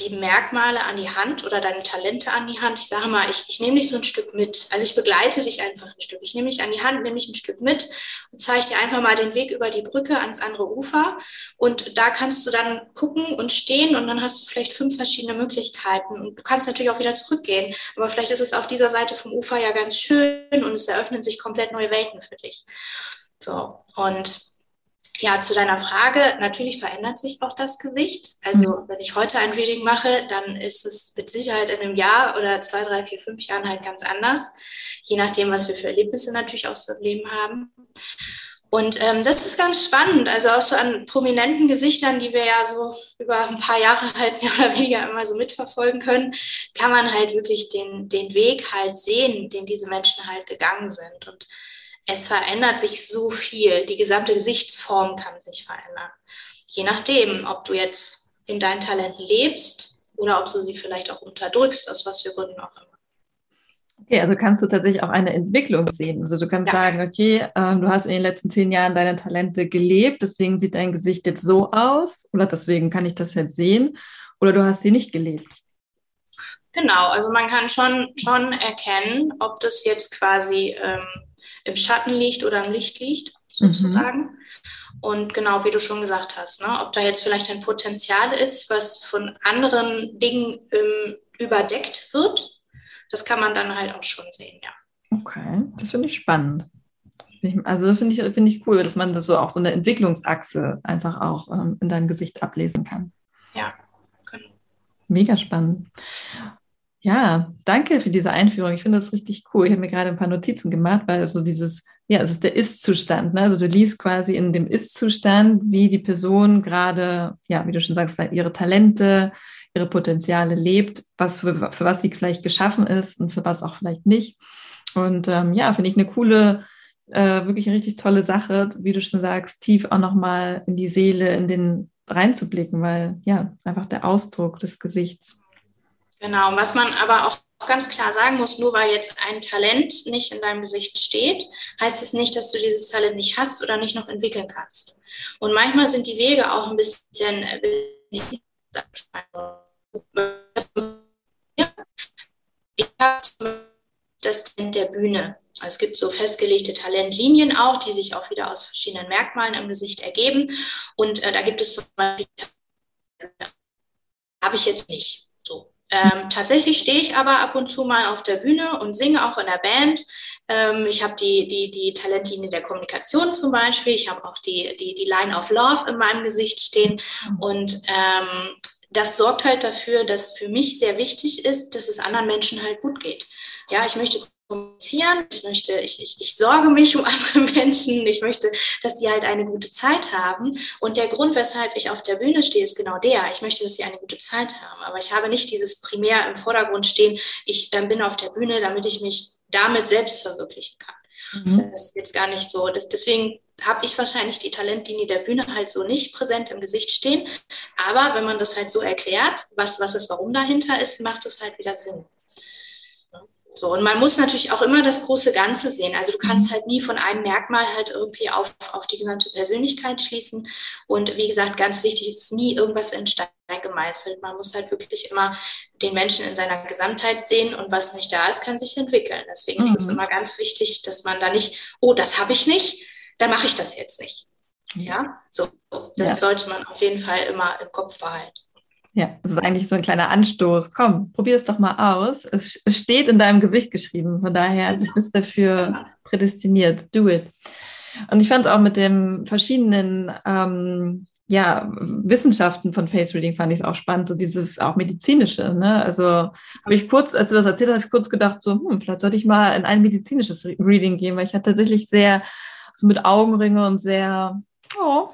[0.01, 2.79] die Merkmale an die Hand oder deine Talente an die Hand.
[2.79, 4.67] Ich sage mal, ich, ich nehme dich so ein Stück mit.
[4.71, 6.19] Also ich begleite dich einfach ein Stück.
[6.21, 7.89] Ich nehme dich an die Hand, nehme dich ein Stück mit
[8.31, 11.17] und zeige dir einfach mal den Weg über die Brücke ans andere Ufer.
[11.57, 15.33] Und da kannst du dann gucken und stehen und dann hast du vielleicht fünf verschiedene
[15.33, 16.13] Möglichkeiten.
[16.13, 17.73] Und du kannst natürlich auch wieder zurückgehen.
[17.95, 21.23] Aber vielleicht ist es auf dieser Seite vom Ufer ja ganz schön und es eröffnen
[21.23, 22.65] sich komplett neue Welten für dich.
[23.39, 24.50] So, und
[25.21, 28.37] ja, zu deiner Frage, natürlich verändert sich auch das Gesicht.
[28.43, 28.87] Also mhm.
[28.87, 32.61] wenn ich heute ein Reading mache, dann ist es mit Sicherheit in einem Jahr oder
[32.61, 34.41] zwei, drei, vier, fünf Jahren halt ganz anders.
[35.03, 37.71] Je nachdem, was wir für Erlebnisse natürlich auch so im Leben haben.
[38.71, 40.27] Und ähm, das ist ganz spannend.
[40.27, 44.41] Also auch so an prominenten Gesichtern, die wir ja so über ein paar Jahre halt
[44.41, 46.33] mehr oder weniger immer so mitverfolgen können,
[46.73, 51.27] kann man halt wirklich den, den Weg halt sehen, den diese Menschen halt gegangen sind.
[51.27, 51.47] Und
[52.11, 53.85] es verändert sich so viel.
[53.85, 56.11] Die gesamte Gesichtsform kann sich verändern.
[56.67, 61.21] Je nachdem, ob du jetzt in deinen Talenten lebst oder ob du sie vielleicht auch
[61.21, 62.87] unterdrückst, aus was für Gründen auch immer.
[64.03, 66.21] Okay, also kannst du tatsächlich auch eine Entwicklung sehen.
[66.21, 66.79] Also du kannst ja.
[66.79, 70.75] sagen, okay, ähm, du hast in den letzten zehn Jahren deine Talente gelebt, deswegen sieht
[70.75, 73.97] dein Gesicht jetzt so aus oder deswegen kann ich das jetzt sehen
[74.39, 75.47] oder du hast sie nicht gelebt.
[76.73, 81.03] Genau, also man kann schon, schon erkennen, ob das jetzt quasi ähm,
[81.63, 84.19] im Schatten liegt oder im Licht liegt, sozusagen.
[84.19, 84.37] Mhm.
[85.01, 88.69] Und genau wie du schon gesagt hast, ne, ob da jetzt vielleicht ein Potenzial ist,
[88.69, 92.61] was von anderen Dingen ähm, überdeckt wird,
[93.09, 94.71] das kann man dann halt auch schon sehen, ja.
[95.11, 96.65] Okay, das finde ich spannend.
[97.63, 100.79] Also das finde ich, find ich cool, dass man das so auch so eine Entwicklungsachse
[100.83, 103.11] einfach auch ähm, in deinem Gesicht ablesen kann.
[103.53, 103.73] Ja,
[104.29, 104.49] genau.
[105.07, 105.87] Mega spannend.
[107.03, 108.73] Ja, danke für diese Einführung.
[108.73, 109.65] Ich finde das richtig cool.
[109.65, 112.55] Ich habe mir gerade ein paar Notizen gemacht, weil so dieses, ja, es ist der
[112.55, 113.33] Ist-Zustand.
[113.33, 113.41] Ne?
[113.41, 117.95] Also du liest quasi in dem Ist-Zustand, wie die Person gerade, ja, wie du schon
[117.95, 119.31] sagst, halt ihre Talente,
[119.73, 123.77] ihre Potenziale lebt, was für, für was sie vielleicht geschaffen ist und für was auch
[123.77, 124.37] vielleicht nicht.
[124.93, 126.65] Und ähm, ja, finde ich eine coole,
[127.07, 130.89] äh, wirklich eine richtig tolle Sache, wie du schon sagst, tief auch nochmal in die
[130.89, 135.40] Seele, in den reinzublicken, weil ja, einfach der Ausdruck des Gesichts
[136.21, 140.31] Genau, was man aber auch ganz klar sagen muss, nur weil jetzt ein Talent nicht
[140.31, 141.43] in deinem Gesicht steht,
[141.79, 144.99] heißt es nicht, dass du dieses Talent nicht hast oder nicht noch entwickeln kannst.
[145.39, 147.43] Und manchmal sind die Wege auch ein bisschen,
[148.11, 148.41] ich
[152.99, 153.67] habe
[154.21, 155.37] das Talent der Bühne.
[155.63, 160.01] Es gibt so festgelegte Talentlinien auch, die sich auch wieder aus verschiedenen Merkmalen im Gesicht
[160.01, 160.47] ergeben.
[160.95, 162.27] Und äh, da gibt es zum Beispiel,
[164.43, 165.31] habe ich jetzt nicht.
[165.91, 169.37] Ähm, tatsächlich stehe ich aber ab und zu mal auf der Bühne und singe auch
[169.37, 170.01] in der Band.
[170.47, 173.93] Ähm, ich habe die, die, die Talentlinie der Kommunikation zum Beispiel.
[173.93, 177.01] Ich habe auch die, die, die Line of Love in meinem Gesicht stehen.
[177.39, 178.55] Und ähm,
[178.89, 182.81] das sorgt halt dafür, dass für mich sehr wichtig ist, dass es anderen Menschen halt
[182.81, 183.27] gut geht.
[183.69, 184.19] Ja, ich möchte
[184.51, 188.51] kommunizieren, ich möchte, ich, ich, ich sorge mich um andere Menschen, ich möchte,
[188.83, 190.51] dass die halt eine gute Zeit haben.
[190.81, 193.31] Und der Grund, weshalb ich auf der Bühne stehe, ist genau der.
[193.31, 194.83] Ich möchte, dass sie eine gute Zeit haben.
[194.83, 198.59] Aber ich habe nicht dieses primär im Vordergrund stehen, ich äh, bin auf der Bühne,
[198.59, 200.95] damit ich mich damit selbst verwirklichen kann.
[201.45, 201.71] Mhm.
[201.71, 202.67] Das ist jetzt gar nicht so.
[202.69, 206.91] Das, deswegen habe ich wahrscheinlich die Talentlinie der Bühne halt so nicht präsent im Gesicht
[206.91, 207.27] stehen.
[207.89, 211.41] Aber wenn man das halt so erklärt, was, was das Warum dahinter ist, macht es
[211.41, 212.05] halt wieder Sinn.
[213.53, 215.93] So, und man muss natürlich auch immer das große Ganze sehen.
[215.95, 216.53] Also du kannst mhm.
[216.53, 220.47] halt nie von einem Merkmal halt irgendwie auf, auf die gesamte Persönlichkeit schließen.
[220.87, 223.27] Und wie gesagt, ganz wichtig ist nie irgendwas in Stein
[223.61, 224.21] gemeißelt.
[224.21, 225.37] Man muss halt wirklich immer
[225.81, 229.25] den Menschen in seiner Gesamtheit sehen und was nicht da ist, kann sich entwickeln.
[229.29, 229.75] Deswegen mhm.
[229.75, 229.93] ist es mhm.
[229.93, 232.85] immer ganz wichtig, dass man da nicht, oh, das habe ich nicht,
[233.17, 234.27] dann mache ich das jetzt nicht.
[234.75, 235.49] Ja, so,
[235.97, 236.15] das ja.
[236.15, 238.39] sollte man auf jeden Fall immer im Kopf behalten.
[238.93, 240.71] Ja, das ist eigentlich so ein kleiner Anstoß.
[240.71, 242.25] Komm, probier es doch mal aus.
[242.25, 244.21] Es steht in deinem Gesicht geschrieben.
[244.21, 246.93] Von daher, du bist dafür prädestiniert.
[246.93, 247.27] Do it.
[248.11, 253.59] Und ich fand auch mit den verschiedenen ähm, ja, Wissenschaften von Face Reading fand ich
[253.59, 255.53] es auch spannend, so dieses auch medizinische.
[255.53, 255.83] Ne?
[255.83, 258.81] Also habe ich kurz, als du das erzählt hast, habe ich kurz gedacht, so, hm,
[258.81, 262.21] vielleicht sollte ich mal in ein medizinisches Reading gehen, weil ich hatte tatsächlich sehr
[262.75, 264.41] so mit Augenringe und sehr,
[264.77, 265.07] oh,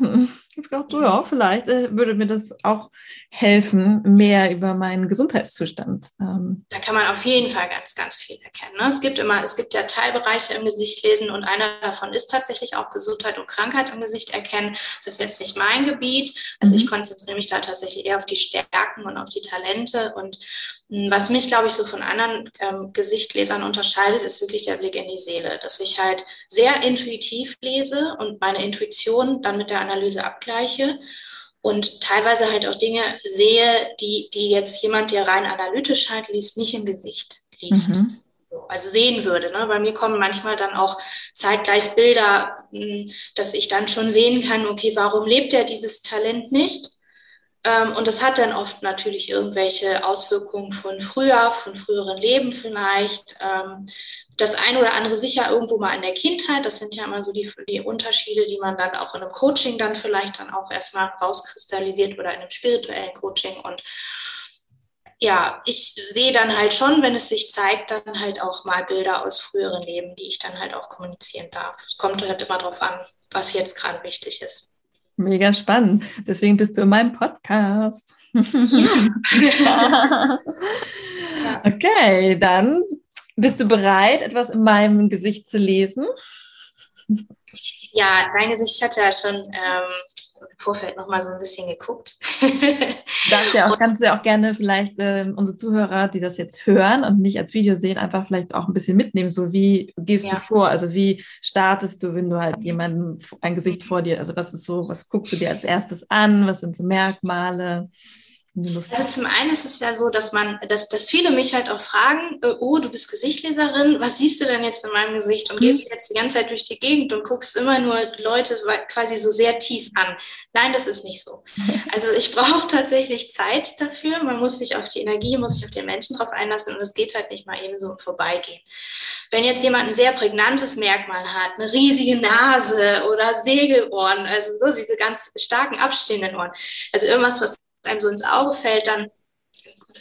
[0.61, 2.89] ich gedacht, so ja, vielleicht äh, würde mir das auch
[3.29, 6.07] helfen, mehr über meinen Gesundheitszustand.
[6.19, 6.65] Ähm.
[6.69, 8.75] Da kann man auf jeden Fall ganz, ganz viel erkennen.
[8.79, 8.89] Ne?
[8.89, 12.75] Es gibt immer, es gibt ja Teilbereiche im Gesicht lesen und einer davon ist tatsächlich
[12.75, 14.75] auch Gesundheit und Krankheit im Gesicht erkennen.
[15.05, 16.57] Das ist jetzt nicht mein Gebiet.
[16.59, 16.81] Also mhm.
[16.81, 20.13] ich konzentriere mich da tatsächlich eher auf die Stärken und auf die Talente.
[20.15, 20.37] Und
[20.89, 24.77] mh, hm, was mich, glaube ich, so von anderen ähm, Gesichtlesern unterscheidet, ist wirklich der
[24.77, 25.59] Blick in die Seele.
[25.61, 30.46] Dass ich halt sehr intuitiv lese und meine Intuition dann mit der Analyse abgleiche.
[31.61, 36.57] Und teilweise halt auch Dinge sehe, die, die jetzt jemand, der rein analytisch halt liest,
[36.57, 37.89] nicht im Gesicht liest.
[37.89, 38.21] Mhm.
[38.69, 39.51] Also sehen würde.
[39.51, 39.65] Ne?
[39.67, 40.97] Bei mir kommen manchmal dann auch
[41.33, 43.05] zeitgleich Bilder, hm,
[43.35, 46.91] dass ich dann schon sehen kann, okay, warum lebt er dieses Talent nicht?
[47.67, 53.35] Ähm, und das hat dann oft natürlich irgendwelche Auswirkungen von früher, von früheren Leben vielleicht.
[53.41, 53.85] Ähm,
[54.37, 56.65] das eine oder andere sicher irgendwo mal in der Kindheit.
[56.65, 59.77] Das sind ja immer so die, die Unterschiede, die man dann auch in einem Coaching
[59.77, 63.59] dann vielleicht dann auch erstmal rauskristallisiert oder in einem spirituellen Coaching.
[63.61, 63.83] Und
[65.19, 69.25] ja, ich sehe dann halt schon, wenn es sich zeigt, dann halt auch mal Bilder
[69.25, 71.83] aus früheren Leben, die ich dann halt auch kommunizieren darf.
[71.85, 74.69] Es kommt halt immer darauf an, was jetzt gerade wichtig ist.
[75.17, 76.03] Mega spannend.
[76.25, 78.13] Deswegen bist du in meinem Podcast.
[78.33, 78.33] Ja.
[81.63, 82.83] okay, dann
[83.35, 86.05] bist du bereit, etwas in meinem Gesicht zu lesen?
[87.93, 89.89] Ja, dein Gesicht hat ja schon ähm,
[90.41, 92.17] im Vorfeld noch mal so ein bisschen geguckt.
[93.29, 96.65] Darfst ja auch, kannst du ja auch gerne vielleicht äh, unsere Zuhörer, die das jetzt
[96.65, 99.31] hören und nicht als Video sehen, einfach vielleicht auch ein bisschen mitnehmen.
[99.31, 100.31] So wie gehst ja.
[100.31, 100.69] du vor?
[100.69, 104.63] Also wie startest du, wenn du halt jemanden ein Gesicht vor dir, also was ist
[104.63, 106.47] so, was guckst du dir als erstes an?
[106.47, 107.89] Was sind so Merkmale?
[108.57, 111.79] Also zum einen ist es ja so, dass man, dass, dass viele mich halt auch
[111.79, 115.51] fragen, äh, oh, du bist Gesichtleserin, was siehst du denn jetzt in meinem Gesicht?
[115.51, 115.65] Und mhm.
[115.65, 118.57] gehst jetzt die ganze Zeit durch die Gegend und guckst immer nur Leute
[118.89, 120.17] quasi so sehr tief an.
[120.53, 121.43] Nein, das ist nicht so.
[121.93, 124.21] Also ich brauche tatsächlich Zeit dafür.
[124.21, 126.93] Man muss sich auf die Energie, muss sich auf den Menschen drauf einlassen und es
[126.93, 128.59] geht halt nicht mal eben so im Vorbeigehen.
[129.31, 134.75] Wenn jetzt jemand ein sehr prägnantes Merkmal hat, eine riesige Nase oder Segelohren, also so
[134.75, 136.51] diese ganz starken abstehenden Ohren,
[136.91, 137.55] also irgendwas, was
[137.87, 139.11] einem so ins Auge fällt, dann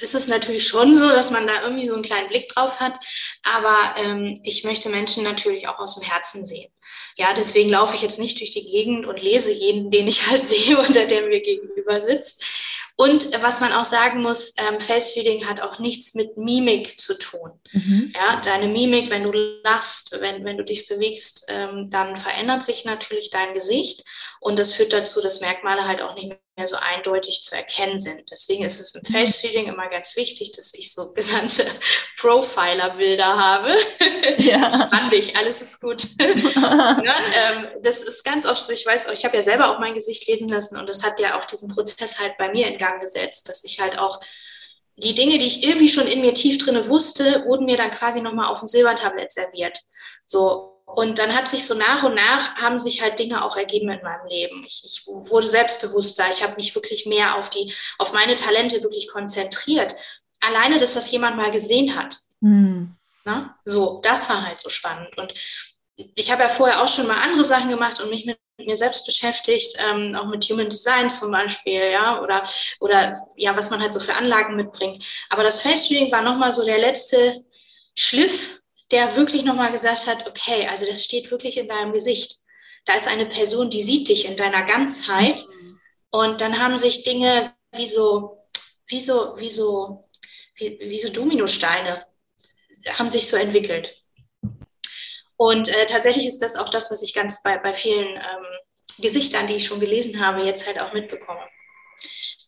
[0.01, 2.99] ist es natürlich schon so, dass man da irgendwie so einen kleinen Blick drauf hat.
[3.42, 6.70] Aber ähm, ich möchte Menschen natürlich auch aus dem Herzen sehen.
[7.16, 10.42] Ja, deswegen laufe ich jetzt nicht durch die Gegend und lese jeden, den ich halt
[10.49, 12.44] sehe oder der mir gegenüber sitzt.
[12.99, 17.51] Und was man auch sagen muss, ähm, Face-Reading hat auch nichts mit Mimik zu tun.
[17.72, 18.12] Mhm.
[18.14, 22.87] Ja, deine Mimik, wenn du lachst, wenn, wenn du dich bewegst, ähm, dann verändert sich
[22.87, 24.03] natürlich dein Gesicht.
[24.40, 28.30] Und das führt dazu, dass Merkmale halt auch nicht mehr so eindeutig zu erkennen sind.
[28.30, 29.12] Deswegen ist es im mhm.
[29.12, 31.66] Face-Reading immer ganz wichtig, dass ich sogenannte
[32.18, 33.74] Profiler-Bilder habe.
[34.38, 34.76] Ja.
[34.76, 36.02] Spann dich, alles ist gut.
[36.18, 36.98] ja,
[37.34, 40.26] ähm, das ist ganz oft so, ich weiß, ich habe ja selber auch mein Gesicht
[40.28, 43.48] lesen lassen und das hat ja auch diesen Prozess halt bei mir in Gang gesetzt,
[43.48, 44.20] dass ich halt auch
[44.96, 48.20] die Dinge, die ich irgendwie schon in mir tief drinne wusste, wurden mir dann quasi
[48.20, 49.80] nochmal auf dem Silbertablett serviert.
[50.24, 53.90] So, und dann hat sich so nach und nach haben sich halt Dinge auch ergeben
[53.90, 54.64] in meinem Leben.
[54.66, 56.24] Ich, ich wurde selbstbewusster.
[56.30, 59.94] Ich habe mich wirklich mehr auf die, auf meine Talente wirklich konzentriert.
[60.40, 62.16] Alleine, dass das jemand mal gesehen hat.
[62.40, 62.96] Mhm.
[63.26, 63.59] Na?
[63.66, 65.18] So, das war halt so spannend.
[65.18, 65.35] Und
[66.14, 69.04] ich habe ja vorher auch schon mal andere Sachen gemacht und mich mit mir selbst
[69.04, 72.42] beschäftigt, ähm, auch mit Human Design zum Beispiel, ja, oder,
[72.80, 75.04] oder ja, was man halt so für Anlagen mitbringt.
[75.28, 77.44] Aber das Reading war nochmal so der letzte
[77.94, 82.38] Schliff, der wirklich nochmal gesagt hat, okay, also das steht wirklich in deinem Gesicht.
[82.85, 85.44] Da ist eine Person, die sieht dich in deiner Ganzheit.
[86.11, 88.38] Und dann haben sich Dinge wie so,
[88.87, 90.09] wie so, wie so,
[90.55, 92.07] wie, wie so Dominosteine
[92.94, 93.96] haben sich so entwickelt.
[95.37, 98.46] Und äh, tatsächlich ist das auch das, was ich ganz bei, bei vielen ähm,
[98.99, 101.42] Gesichtern, die ich schon gelesen habe, jetzt halt auch mitbekomme.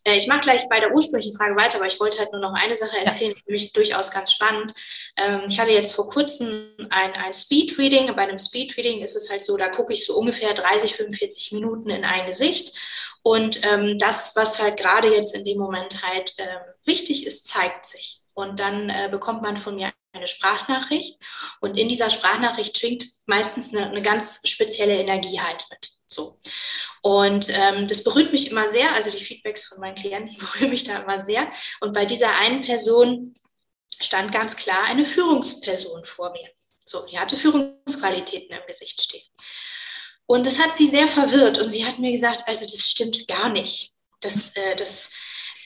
[0.08, 2.54] Äh, ich mache gleich bei der ursprünglichen Frage weiter, aber ich wollte halt nur noch
[2.54, 3.42] eine Sache erzählen, ja.
[3.44, 4.72] für mich durchaus ganz spannend.
[5.16, 8.14] Ähm, ich hatte jetzt vor kurzem ein, ein Speed-Reading.
[8.16, 11.90] Bei einem Speed-Reading ist es halt so, da gucke ich so ungefähr 30, 45 Minuten
[11.90, 12.76] in ein Gesicht.
[13.22, 17.84] Und ähm, das, was halt gerade jetzt in dem Moment halt ähm, wichtig ist, zeigt
[17.84, 18.22] sich.
[18.34, 21.18] Und dann äh, bekommt man von mir eine Sprachnachricht.
[21.60, 25.97] Und in dieser Sprachnachricht schwingt meistens eine, eine ganz spezielle Energie halt mit.
[26.08, 26.40] So.
[27.02, 30.84] Und ähm, das berührt mich immer sehr, also die Feedbacks von meinen Klienten berühren mich
[30.84, 31.48] da immer sehr.
[31.80, 33.34] Und bei dieser einen Person
[34.00, 36.48] stand ganz klar eine Führungsperson vor mir.
[36.86, 39.26] So, die hatte Führungsqualitäten im Gesicht stehen.
[40.24, 43.50] Und das hat sie sehr verwirrt und sie hat mir gesagt, also das stimmt gar
[43.50, 43.92] nicht.
[44.20, 45.10] Das, äh, das,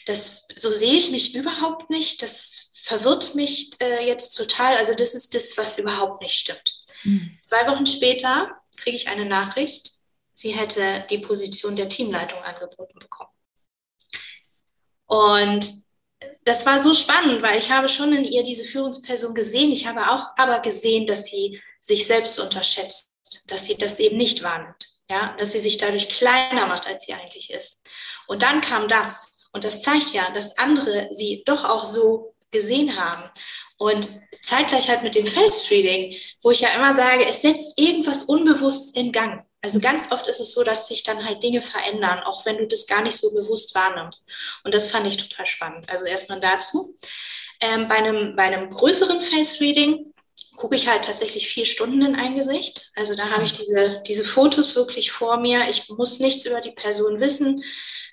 [0.07, 2.23] das, so sehe ich mich überhaupt nicht.
[2.23, 4.77] Das verwirrt mich äh, jetzt total.
[4.77, 6.77] Also das ist das, was überhaupt nicht stimmt.
[7.05, 7.39] Mhm.
[7.41, 9.93] Zwei Wochen später kriege ich eine Nachricht
[10.43, 13.31] sie hätte die Position der Teamleitung angeboten bekommen.
[15.07, 15.71] Und
[16.45, 19.71] das war so spannend, weil ich habe schon in ihr diese Führungsperson gesehen.
[19.71, 23.13] Ich habe auch aber gesehen, dass sie sich selbst unterschätzt,
[23.47, 27.15] dass sie das eben nicht wahrnimmt, ja, dass sie sich dadurch kleiner macht, als sie
[27.15, 27.83] eigentlich ist.
[28.27, 29.47] Und dann kam das.
[29.53, 33.31] Und das zeigt ja, dass andere sie doch auch so gesehen haben.
[33.77, 34.09] Und
[34.43, 39.13] zeitgleich halt mit dem Reading, wo ich ja immer sage, es setzt irgendwas unbewusst in
[39.13, 39.47] Gang.
[39.63, 42.67] Also ganz oft ist es so, dass sich dann halt Dinge verändern, auch wenn du
[42.67, 44.25] das gar nicht so bewusst wahrnimmst.
[44.65, 45.89] Und das fand ich total spannend.
[45.89, 46.97] Also erstmal dazu.
[47.61, 50.13] Ähm, bei, einem, bei einem größeren Face-Reading
[50.57, 52.91] gucke ich halt tatsächlich vier Stunden in ein Gesicht.
[52.97, 55.69] Also da habe ich diese, diese Fotos wirklich vor mir.
[55.69, 57.63] Ich muss nichts über die Person wissen.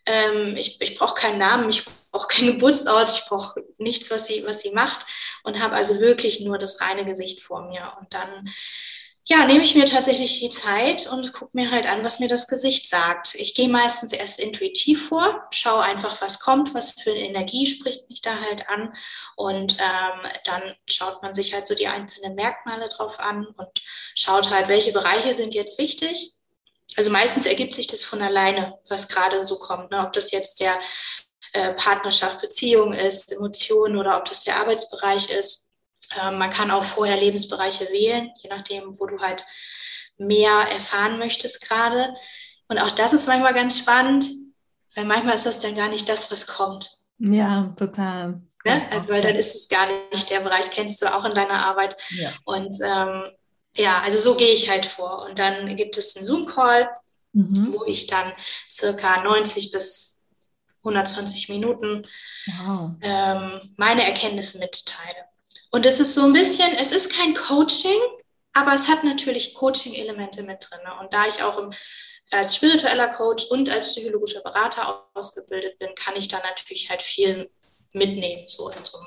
[0.05, 4.45] Ähm, ich ich brauche keinen Namen, ich brauche keinen Geburtsort, ich brauche nichts, was sie,
[4.45, 5.05] was sie macht
[5.43, 7.93] und habe also wirklich nur das reine Gesicht vor mir.
[7.99, 8.49] Und dann
[9.31, 12.47] ja, nehme ich mir tatsächlich die Zeit und gucke mir halt an, was mir das
[12.47, 13.35] Gesicht sagt.
[13.35, 18.09] Ich gehe meistens erst intuitiv vor, schaue einfach, was kommt, was für eine Energie spricht
[18.09, 18.91] mich da halt an.
[19.35, 23.69] Und ähm, dann schaut man sich halt so die einzelnen Merkmale drauf an und
[24.15, 26.31] schaut halt, welche Bereiche sind jetzt wichtig.
[26.95, 29.91] Also meistens ergibt sich das von alleine, was gerade so kommt.
[29.91, 30.03] Ne?
[30.03, 30.79] Ob das jetzt der
[31.53, 35.68] äh, Partnerschaft, Beziehung ist, Emotionen oder ob das der Arbeitsbereich ist.
[36.17, 39.45] Ähm, man kann auch vorher Lebensbereiche wählen, je nachdem, wo du halt
[40.17, 42.13] mehr erfahren möchtest gerade.
[42.67, 44.29] Und auch das ist manchmal ganz spannend,
[44.95, 46.91] weil manchmal ist das dann gar nicht das, was kommt.
[47.19, 48.41] Ja, total.
[48.65, 48.87] Ne?
[48.91, 51.95] Also, weil dann ist es gar nicht der Bereich, kennst du auch in deiner Arbeit.
[52.09, 52.31] Ja.
[52.43, 53.23] Und ähm,
[53.75, 55.25] ja, also so gehe ich halt vor.
[55.25, 56.89] Und dann gibt es einen Zoom-Call,
[57.33, 57.73] mhm.
[57.73, 58.33] wo ich dann
[58.69, 60.21] circa 90 bis
[60.83, 62.05] 120 Minuten
[62.59, 62.91] wow.
[63.01, 65.25] ähm, meine Erkenntnisse mitteile.
[65.71, 67.99] Und es ist so ein bisschen, es ist kein Coaching,
[68.53, 70.79] aber es hat natürlich Coaching-Elemente mit drin.
[70.99, 71.71] Und da ich auch im,
[72.31, 77.49] als spiritueller Coach und als psychologischer Berater ausgebildet bin, kann ich da natürlich halt viel
[77.93, 78.97] mitnehmen, so in so,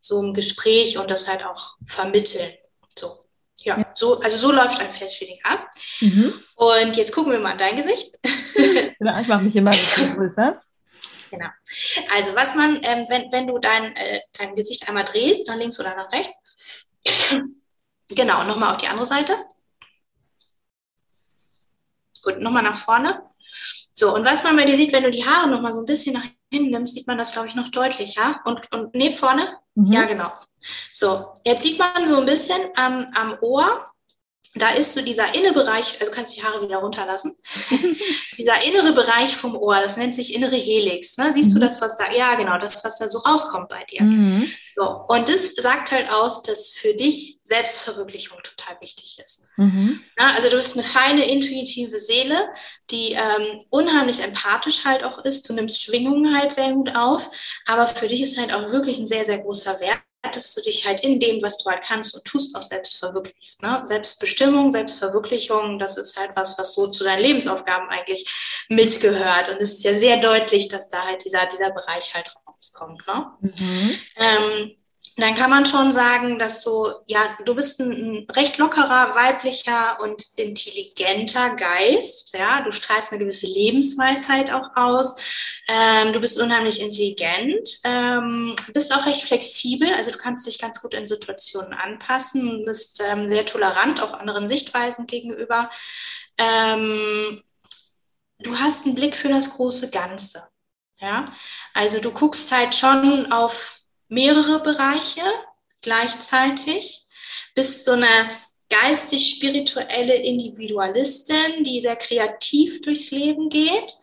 [0.00, 2.54] so einem Gespräch und das halt auch vermitteln.
[2.98, 3.24] So.
[3.60, 3.92] Ja, ja.
[3.94, 5.70] so, also so läuft ein Festfeeling ab.
[6.00, 6.34] Mhm.
[6.56, 8.18] Und jetzt gucken wir mal an dein Gesicht.
[8.54, 10.60] genau, ich mache mich immer ein bisschen größer.
[11.34, 11.50] Genau.
[12.14, 15.80] Also was man, ähm, wenn, wenn du dein, äh, dein Gesicht einmal drehst, nach links
[15.80, 16.36] oder nach rechts,
[18.08, 19.36] genau, nochmal auf die andere Seite.
[22.22, 23.22] Gut, nochmal nach vorne.
[23.94, 26.14] So, und was man bei dir sieht, wenn du die Haare nochmal so ein bisschen
[26.14, 28.40] nach hinten nimmst, sieht man das, glaube ich, noch deutlicher.
[28.44, 29.58] Und, und nee, vorne?
[29.74, 29.92] Mhm.
[29.92, 30.32] Ja, genau.
[30.92, 33.86] So, jetzt sieht man so ein bisschen am, am Ohr,
[34.54, 37.36] da ist so dieser innere Bereich, also kannst die Haare wieder runterlassen,
[38.38, 41.16] dieser innere Bereich vom Ohr, das nennt sich innere Helix.
[41.18, 41.32] Ne?
[41.32, 41.60] Siehst mhm.
[41.60, 44.02] du das, was da, ja genau, das, was da so rauskommt bei dir.
[44.02, 44.50] Mhm.
[44.76, 49.44] So, und das sagt halt aus, dass für dich Selbstverwirklichung total wichtig ist.
[49.56, 50.00] Mhm.
[50.16, 52.48] Na, also du bist eine feine, intuitive Seele,
[52.90, 55.48] die ähm, unheimlich empathisch halt auch ist.
[55.48, 57.28] Du nimmst Schwingungen halt sehr gut auf,
[57.66, 60.00] aber für dich ist halt auch wirklich ein sehr, sehr großer Wert
[60.32, 63.62] dass du dich halt in dem, was du halt kannst und tust, auch selbst verwirklichst.
[63.62, 63.80] Ne?
[63.82, 68.32] Selbstbestimmung, Selbstverwirklichung, das ist halt was, was so zu deinen Lebensaufgaben eigentlich
[68.68, 69.48] mitgehört.
[69.50, 73.06] Und es ist ja sehr deutlich, dass da halt dieser, dieser Bereich halt rauskommt.
[73.06, 73.26] Ne?
[73.40, 73.98] Mhm.
[74.16, 74.76] Ähm,
[75.16, 80.24] dann kann man schon sagen, dass du, ja, du bist ein, recht lockerer, weiblicher und
[80.36, 82.36] intelligenter Geist.
[82.36, 85.16] Ja, du strahlst eine gewisse Lebensweisheit auch aus.
[85.68, 89.92] Ähm, du bist unheimlich intelligent, ähm, bist auch recht flexibel.
[89.94, 94.48] Also du kannst dich ganz gut in Situationen anpassen, bist ähm, sehr tolerant auch anderen
[94.48, 95.70] Sichtweisen gegenüber.
[96.38, 97.42] Ähm,
[98.40, 100.48] du hast einen Blick für das große Ganze.
[101.00, 101.32] Ja,
[101.72, 105.22] also du guckst halt schon auf mehrere Bereiche
[105.82, 107.06] gleichzeitig,
[107.54, 108.08] bist so eine
[108.70, 113.96] geistig-spirituelle Individualistin, die sehr kreativ durchs Leben geht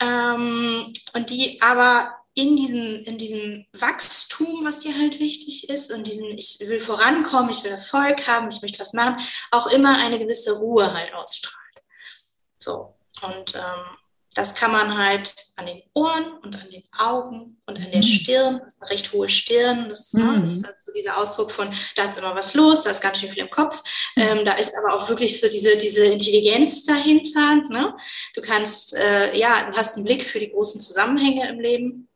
[0.00, 6.06] ähm, und die aber in diesem, in diesem Wachstum, was dir halt wichtig ist und
[6.06, 9.16] diesen, ich will vorankommen, ich will Erfolg haben, ich möchte was machen,
[9.50, 11.82] auch immer eine gewisse Ruhe halt ausstrahlt.
[12.58, 13.96] So, und ähm,
[14.36, 18.02] das kann man halt an den Ohren und an den Augen und an der mhm.
[18.02, 20.26] Stirn, das ist eine recht hohe Stirn, das, mhm.
[20.26, 23.00] ne, das ist halt so dieser Ausdruck von, da ist immer was los, da ist
[23.00, 23.82] ganz schön viel im Kopf,
[24.14, 24.22] mhm.
[24.22, 27.56] ähm, da ist aber auch wirklich so diese, diese Intelligenz dahinter.
[27.70, 27.96] Ne?
[28.34, 32.08] Du kannst, äh, ja, du hast einen Blick für die großen Zusammenhänge im Leben.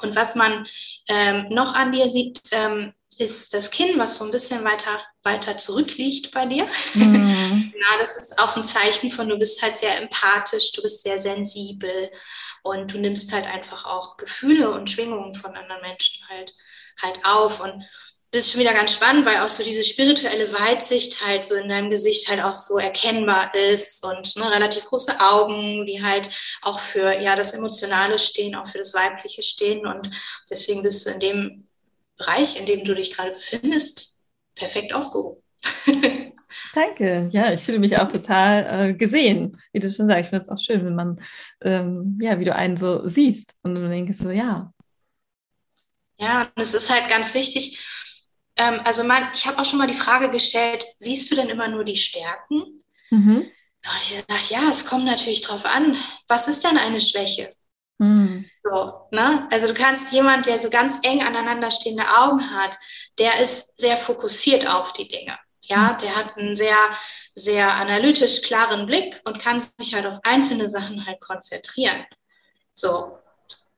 [0.00, 0.64] Und was man
[1.08, 5.56] ähm, noch an dir sieht, ähm, ist das Kinn, was so ein bisschen weiter, weiter
[5.58, 6.68] zurückliegt bei dir.
[6.94, 7.72] Mhm.
[7.78, 11.02] Na, das ist auch so ein Zeichen von, du bist halt sehr empathisch, du bist
[11.02, 12.10] sehr sensibel
[12.62, 16.54] und du nimmst halt einfach auch Gefühle und Schwingungen von anderen Menschen halt,
[17.02, 17.60] halt auf.
[17.60, 17.84] Und
[18.30, 21.68] das ist schon wieder ganz spannend, weil auch so diese spirituelle Weitsicht halt so in
[21.68, 26.28] deinem Gesicht halt auch so erkennbar ist und ne, relativ große Augen, die halt
[26.60, 29.86] auch für ja das Emotionale stehen, auch für das Weibliche stehen.
[29.86, 30.10] Und
[30.50, 31.67] deswegen bist du in dem
[32.18, 34.18] Bereich, in dem du dich gerade befindest,
[34.54, 35.42] perfekt aufgehoben.
[36.74, 37.28] Danke.
[37.32, 40.24] Ja, ich fühle mich auch total äh, gesehen, wie du schon sagst.
[40.24, 41.20] Ich finde es auch schön, wenn man,
[41.62, 44.72] ähm, ja, wie du einen so siehst und du denkst so, ja.
[46.18, 47.78] Ja, und es ist halt ganz wichtig.
[48.56, 51.68] Ähm, also, man, ich habe auch schon mal die Frage gestellt: Siehst du denn immer
[51.68, 52.82] nur die Stärken?
[53.10, 53.50] Mhm.
[53.82, 55.96] Da habe ich gedacht, ja, es kommt natürlich drauf an,
[56.26, 57.54] was ist denn eine Schwäche?
[57.98, 58.48] Mhm.
[58.62, 59.48] So, ne?
[59.50, 62.78] Also du kannst jemand, der so ganz eng aneinander stehende Augen hat,
[63.18, 65.38] der ist sehr fokussiert auf die Dinge.
[65.62, 65.98] Ja, hm.
[65.98, 66.76] der hat einen sehr,
[67.34, 72.06] sehr analytisch klaren Blick und kann sich halt auf einzelne Sachen halt konzentrieren.
[72.74, 73.18] So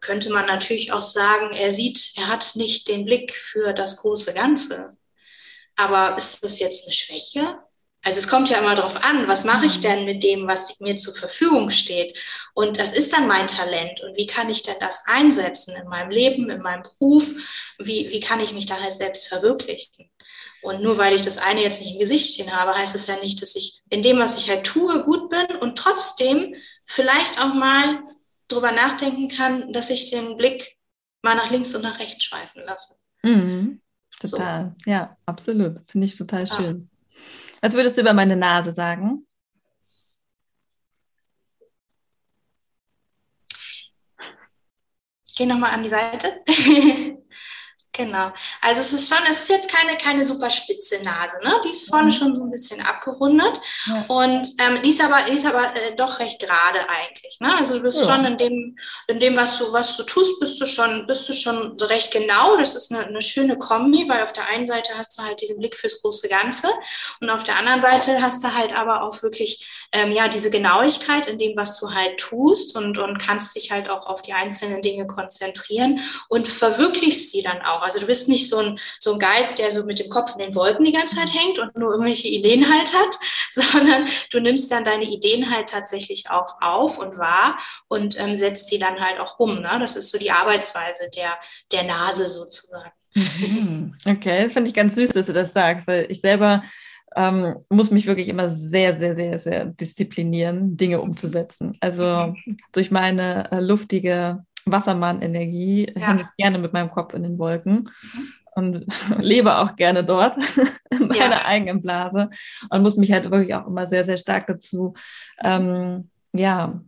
[0.00, 4.32] könnte man natürlich auch sagen, er sieht, er hat nicht den Blick für das große
[4.34, 4.96] Ganze.
[5.76, 7.58] Aber ist das jetzt eine Schwäche?
[8.02, 9.82] Also es kommt ja immer darauf an, was mache ich mhm.
[9.82, 12.18] denn mit dem, was mir zur Verfügung steht?
[12.54, 14.00] Und das ist dann mein Talent.
[14.00, 17.30] Und wie kann ich denn das einsetzen in meinem Leben, in meinem Beruf?
[17.78, 20.10] Wie, wie kann ich mich da halt selbst verwirklichen?
[20.62, 23.16] Und nur weil ich das eine jetzt nicht im Gesicht stehen habe, heißt es ja
[23.16, 27.54] nicht, dass ich in dem, was ich halt tue, gut bin und trotzdem vielleicht auch
[27.54, 28.02] mal
[28.48, 30.76] drüber nachdenken kann, dass ich den Blick
[31.22, 32.96] mal nach links und nach rechts schweifen lasse.
[33.22, 33.80] Mhm.
[34.18, 34.90] Total, so.
[34.90, 35.78] ja, absolut.
[35.86, 36.56] Finde ich total ja.
[36.56, 36.89] schön.
[37.60, 39.26] Was würdest du über meine Nase sagen?
[45.36, 46.44] Geh nochmal an die Seite.
[47.92, 48.30] Genau.
[48.60, 51.60] Also es ist schon, es ist jetzt keine, keine super spitze Nase, ne?
[51.64, 52.10] Die ist vorne mhm.
[52.12, 53.60] schon so ein bisschen abgerundet.
[53.86, 54.04] Ja.
[54.06, 57.38] Und ähm, die ist aber, die ist aber äh, doch recht gerade eigentlich.
[57.40, 57.52] Ne?
[57.56, 58.14] Also du bist ja.
[58.14, 58.76] schon in dem,
[59.08, 62.56] in dem, was du, was du tust, bist du schon, bist du schon recht genau.
[62.56, 65.58] Das ist eine, eine schöne Kombi, weil auf der einen Seite hast du halt diesen
[65.58, 66.68] Blick fürs große Ganze
[67.20, 71.28] und auf der anderen Seite hast du halt aber auch wirklich ähm, ja diese Genauigkeit
[71.28, 74.80] in dem, was du halt tust und, und kannst dich halt auch auf die einzelnen
[74.80, 77.79] Dinge konzentrieren und verwirklichst sie dann auch.
[77.80, 80.38] Also du bist nicht so ein, so ein Geist, der so mit dem Kopf in
[80.38, 83.18] den Wolken die ganze Zeit hängt und nur irgendwelche Ideen halt hat,
[83.50, 87.58] sondern du nimmst dann deine Ideen halt tatsächlich auch auf und wahr
[87.88, 89.60] und ähm, setzt sie dann halt auch um.
[89.60, 89.76] Ne?
[89.80, 91.38] Das ist so die Arbeitsweise der,
[91.72, 92.90] der Nase sozusagen.
[93.14, 93.94] Mhm.
[94.06, 96.62] Okay, das finde ich ganz süß, dass du das sagst, weil ich selber
[97.16, 101.76] ähm, muss mich wirklich immer sehr, sehr, sehr, sehr disziplinieren, Dinge umzusetzen.
[101.80, 102.56] Also mhm.
[102.72, 106.08] durch meine äh, luftige Wassermann-Energie, ja.
[106.08, 108.32] hänge ich gerne mit meinem Kopf in den Wolken mhm.
[108.54, 108.86] und
[109.18, 110.36] lebe auch gerne dort
[110.90, 111.44] in meiner ja.
[111.44, 112.30] eigenen Blase
[112.68, 114.94] und muss mich halt wirklich auch immer sehr, sehr stark dazu,
[115.42, 116.80] ähm, ja,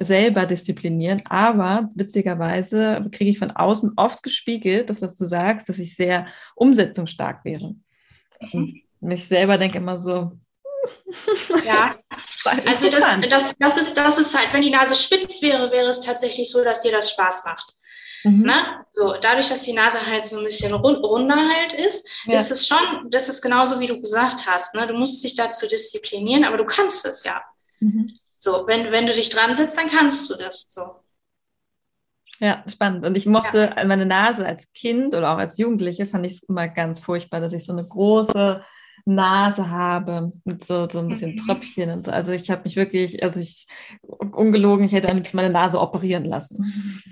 [0.00, 1.22] selber disziplinieren.
[1.26, 6.26] Aber witzigerweise kriege ich von außen oft gespiegelt, das, was du sagst, dass ich sehr
[6.56, 7.74] umsetzungsstark wäre.
[8.40, 8.48] Mhm.
[8.52, 10.32] Und mich selber denke immer so,
[11.64, 11.96] ja,
[12.66, 16.00] also das, das, das, ist, das ist halt, wenn die Nase spitz wäre, wäre es
[16.00, 17.72] tatsächlich so, dass dir das Spaß macht.
[18.24, 18.42] Mhm.
[18.44, 18.84] Na?
[18.90, 22.40] So, dadurch, dass die Nase halt so ein bisschen rund, runder halt ist, ja.
[22.40, 24.74] ist es schon, das ist genauso wie du gesagt hast.
[24.74, 24.86] Ne?
[24.86, 27.42] Du musst dich dazu disziplinieren, aber du kannst es ja.
[27.80, 28.12] Mhm.
[28.38, 30.72] So, wenn, wenn du dich dran sitzt, dann kannst du das.
[30.72, 30.96] So.
[32.40, 33.04] Ja, spannend.
[33.04, 33.84] Und ich mochte ja.
[33.84, 37.52] meine Nase als Kind oder auch als Jugendliche, fand ich es immer ganz furchtbar, dass
[37.52, 38.64] ich so eine große
[39.08, 41.38] Nase habe, mit so, so ein bisschen mhm.
[41.38, 42.12] Tröpfchen und so.
[42.12, 43.66] Also ich habe mich wirklich, also ich,
[44.02, 47.02] ungelogen, ich hätte am liebsten meine Nase operieren lassen.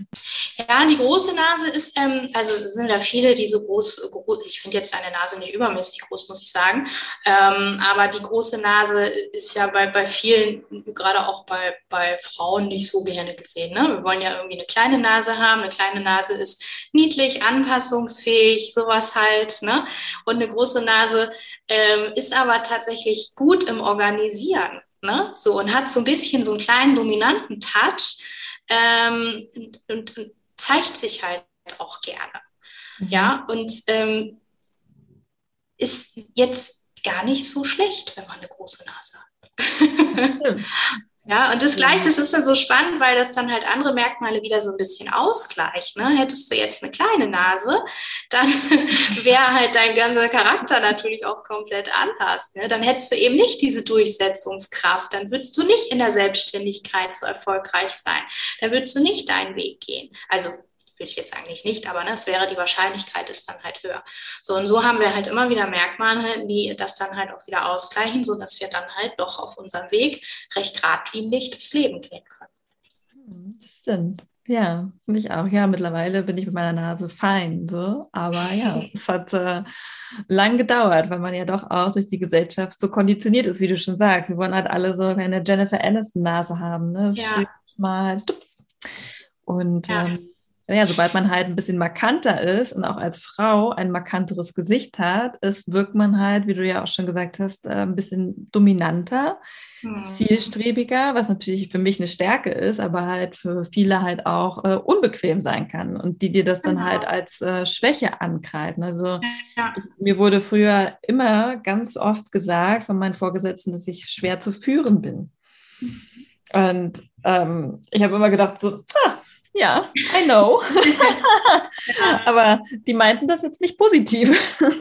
[0.57, 4.11] Ja, die große Nase ist, ähm, also sind da viele, die so groß,
[4.47, 6.87] ich finde jetzt deine Nase nicht übermäßig groß, muss ich sagen,
[7.25, 12.69] ähm, aber die große Nase ist ja bei, bei vielen, gerade auch bei, bei Frauen,
[12.69, 13.75] nicht so gerne gesehen.
[13.75, 13.97] Ne?
[13.97, 19.15] Wir wollen ja irgendwie eine kleine Nase haben, eine kleine Nase ist niedlich, anpassungsfähig, sowas
[19.15, 19.63] halt.
[19.63, 19.87] Ne?
[20.25, 21.31] Und eine große Nase
[21.69, 24.81] ähm, ist aber tatsächlich gut im Organisieren.
[25.03, 25.33] Ne?
[25.35, 28.19] So, und hat so ein bisschen so einen kleinen dominanten Touch
[28.69, 31.45] ähm, und, und, und, zeigt sich halt
[31.79, 32.41] auch gerne.
[32.99, 33.09] Mhm.
[33.09, 34.41] Ja, und ähm,
[35.77, 40.57] ist jetzt gar nicht so schlecht, wenn man eine große Nase hat.
[41.29, 44.43] Ja, und das Gleiche, das ist dann so spannend, weil das dann halt andere Merkmale
[44.43, 45.97] wieder so ein bisschen ausgleicht.
[45.97, 46.17] Ne?
[46.17, 47.83] Hättest du jetzt eine kleine Nase,
[48.31, 48.47] dann
[49.25, 52.55] wäre halt dein ganzer Charakter natürlich auch komplett anders.
[52.55, 52.69] Ne?
[52.69, 57.27] Dann hättest du eben nicht diese Durchsetzungskraft, dann würdest du nicht in der Selbstständigkeit so
[57.27, 58.23] erfolgreich sein,
[58.61, 60.11] dann würdest du nicht deinen Weg gehen.
[60.29, 60.51] Also
[60.99, 64.03] würde ich jetzt eigentlich nicht, aber ne, es wäre die Wahrscheinlichkeit ist dann halt höher.
[64.43, 67.71] So und so haben wir halt immer wieder Merkmale, die das dann halt auch wieder
[67.71, 70.25] ausgleichen, so dass wir dann halt doch auf unserem Weg
[70.55, 72.51] recht geradlinig durchs Leben gehen können.
[73.27, 74.27] Hm, das stimmt.
[74.49, 75.47] Ja, finde ich auch.
[75.49, 78.09] Ja, mittlerweile bin ich mit meiner Nase fein, so.
[78.13, 79.65] Aber ja, es hat äh,
[80.29, 83.77] lang gedauert, weil man ja doch auch durch die Gesellschaft so konditioniert ist, wie du
[83.77, 84.31] schon sagst.
[84.31, 87.13] Wir wollen halt alle so eine Jennifer Aniston Nase haben, ne?
[87.17, 87.45] Ja.
[87.77, 88.65] Mal, stups.
[89.45, 90.07] Und ja.
[90.07, 90.31] ähm,
[90.69, 94.99] naja, sobald man halt ein bisschen markanter ist und auch als Frau ein markanteres Gesicht
[94.99, 98.51] hat, ist, wirkt man halt, wie du ja auch schon gesagt hast, äh, ein bisschen
[98.51, 99.39] dominanter,
[99.83, 100.05] mhm.
[100.05, 104.75] zielstrebiger, was natürlich für mich eine Stärke ist, aber halt für viele halt auch äh,
[104.75, 107.13] unbequem sein kann und die dir das dann halt genau.
[107.13, 108.83] halt als äh, Schwäche ankreiden.
[108.83, 109.21] Also
[109.57, 109.73] ja.
[109.99, 115.01] mir wurde früher immer ganz oft gesagt von meinen Vorgesetzten, dass ich schwer zu führen
[115.01, 115.31] bin.
[116.53, 119.16] Und ähm, ich habe immer gedacht, so, ah,
[119.57, 119.89] ja,
[120.19, 120.63] I know.
[122.25, 124.61] Aber die meinten das jetzt nicht positiv.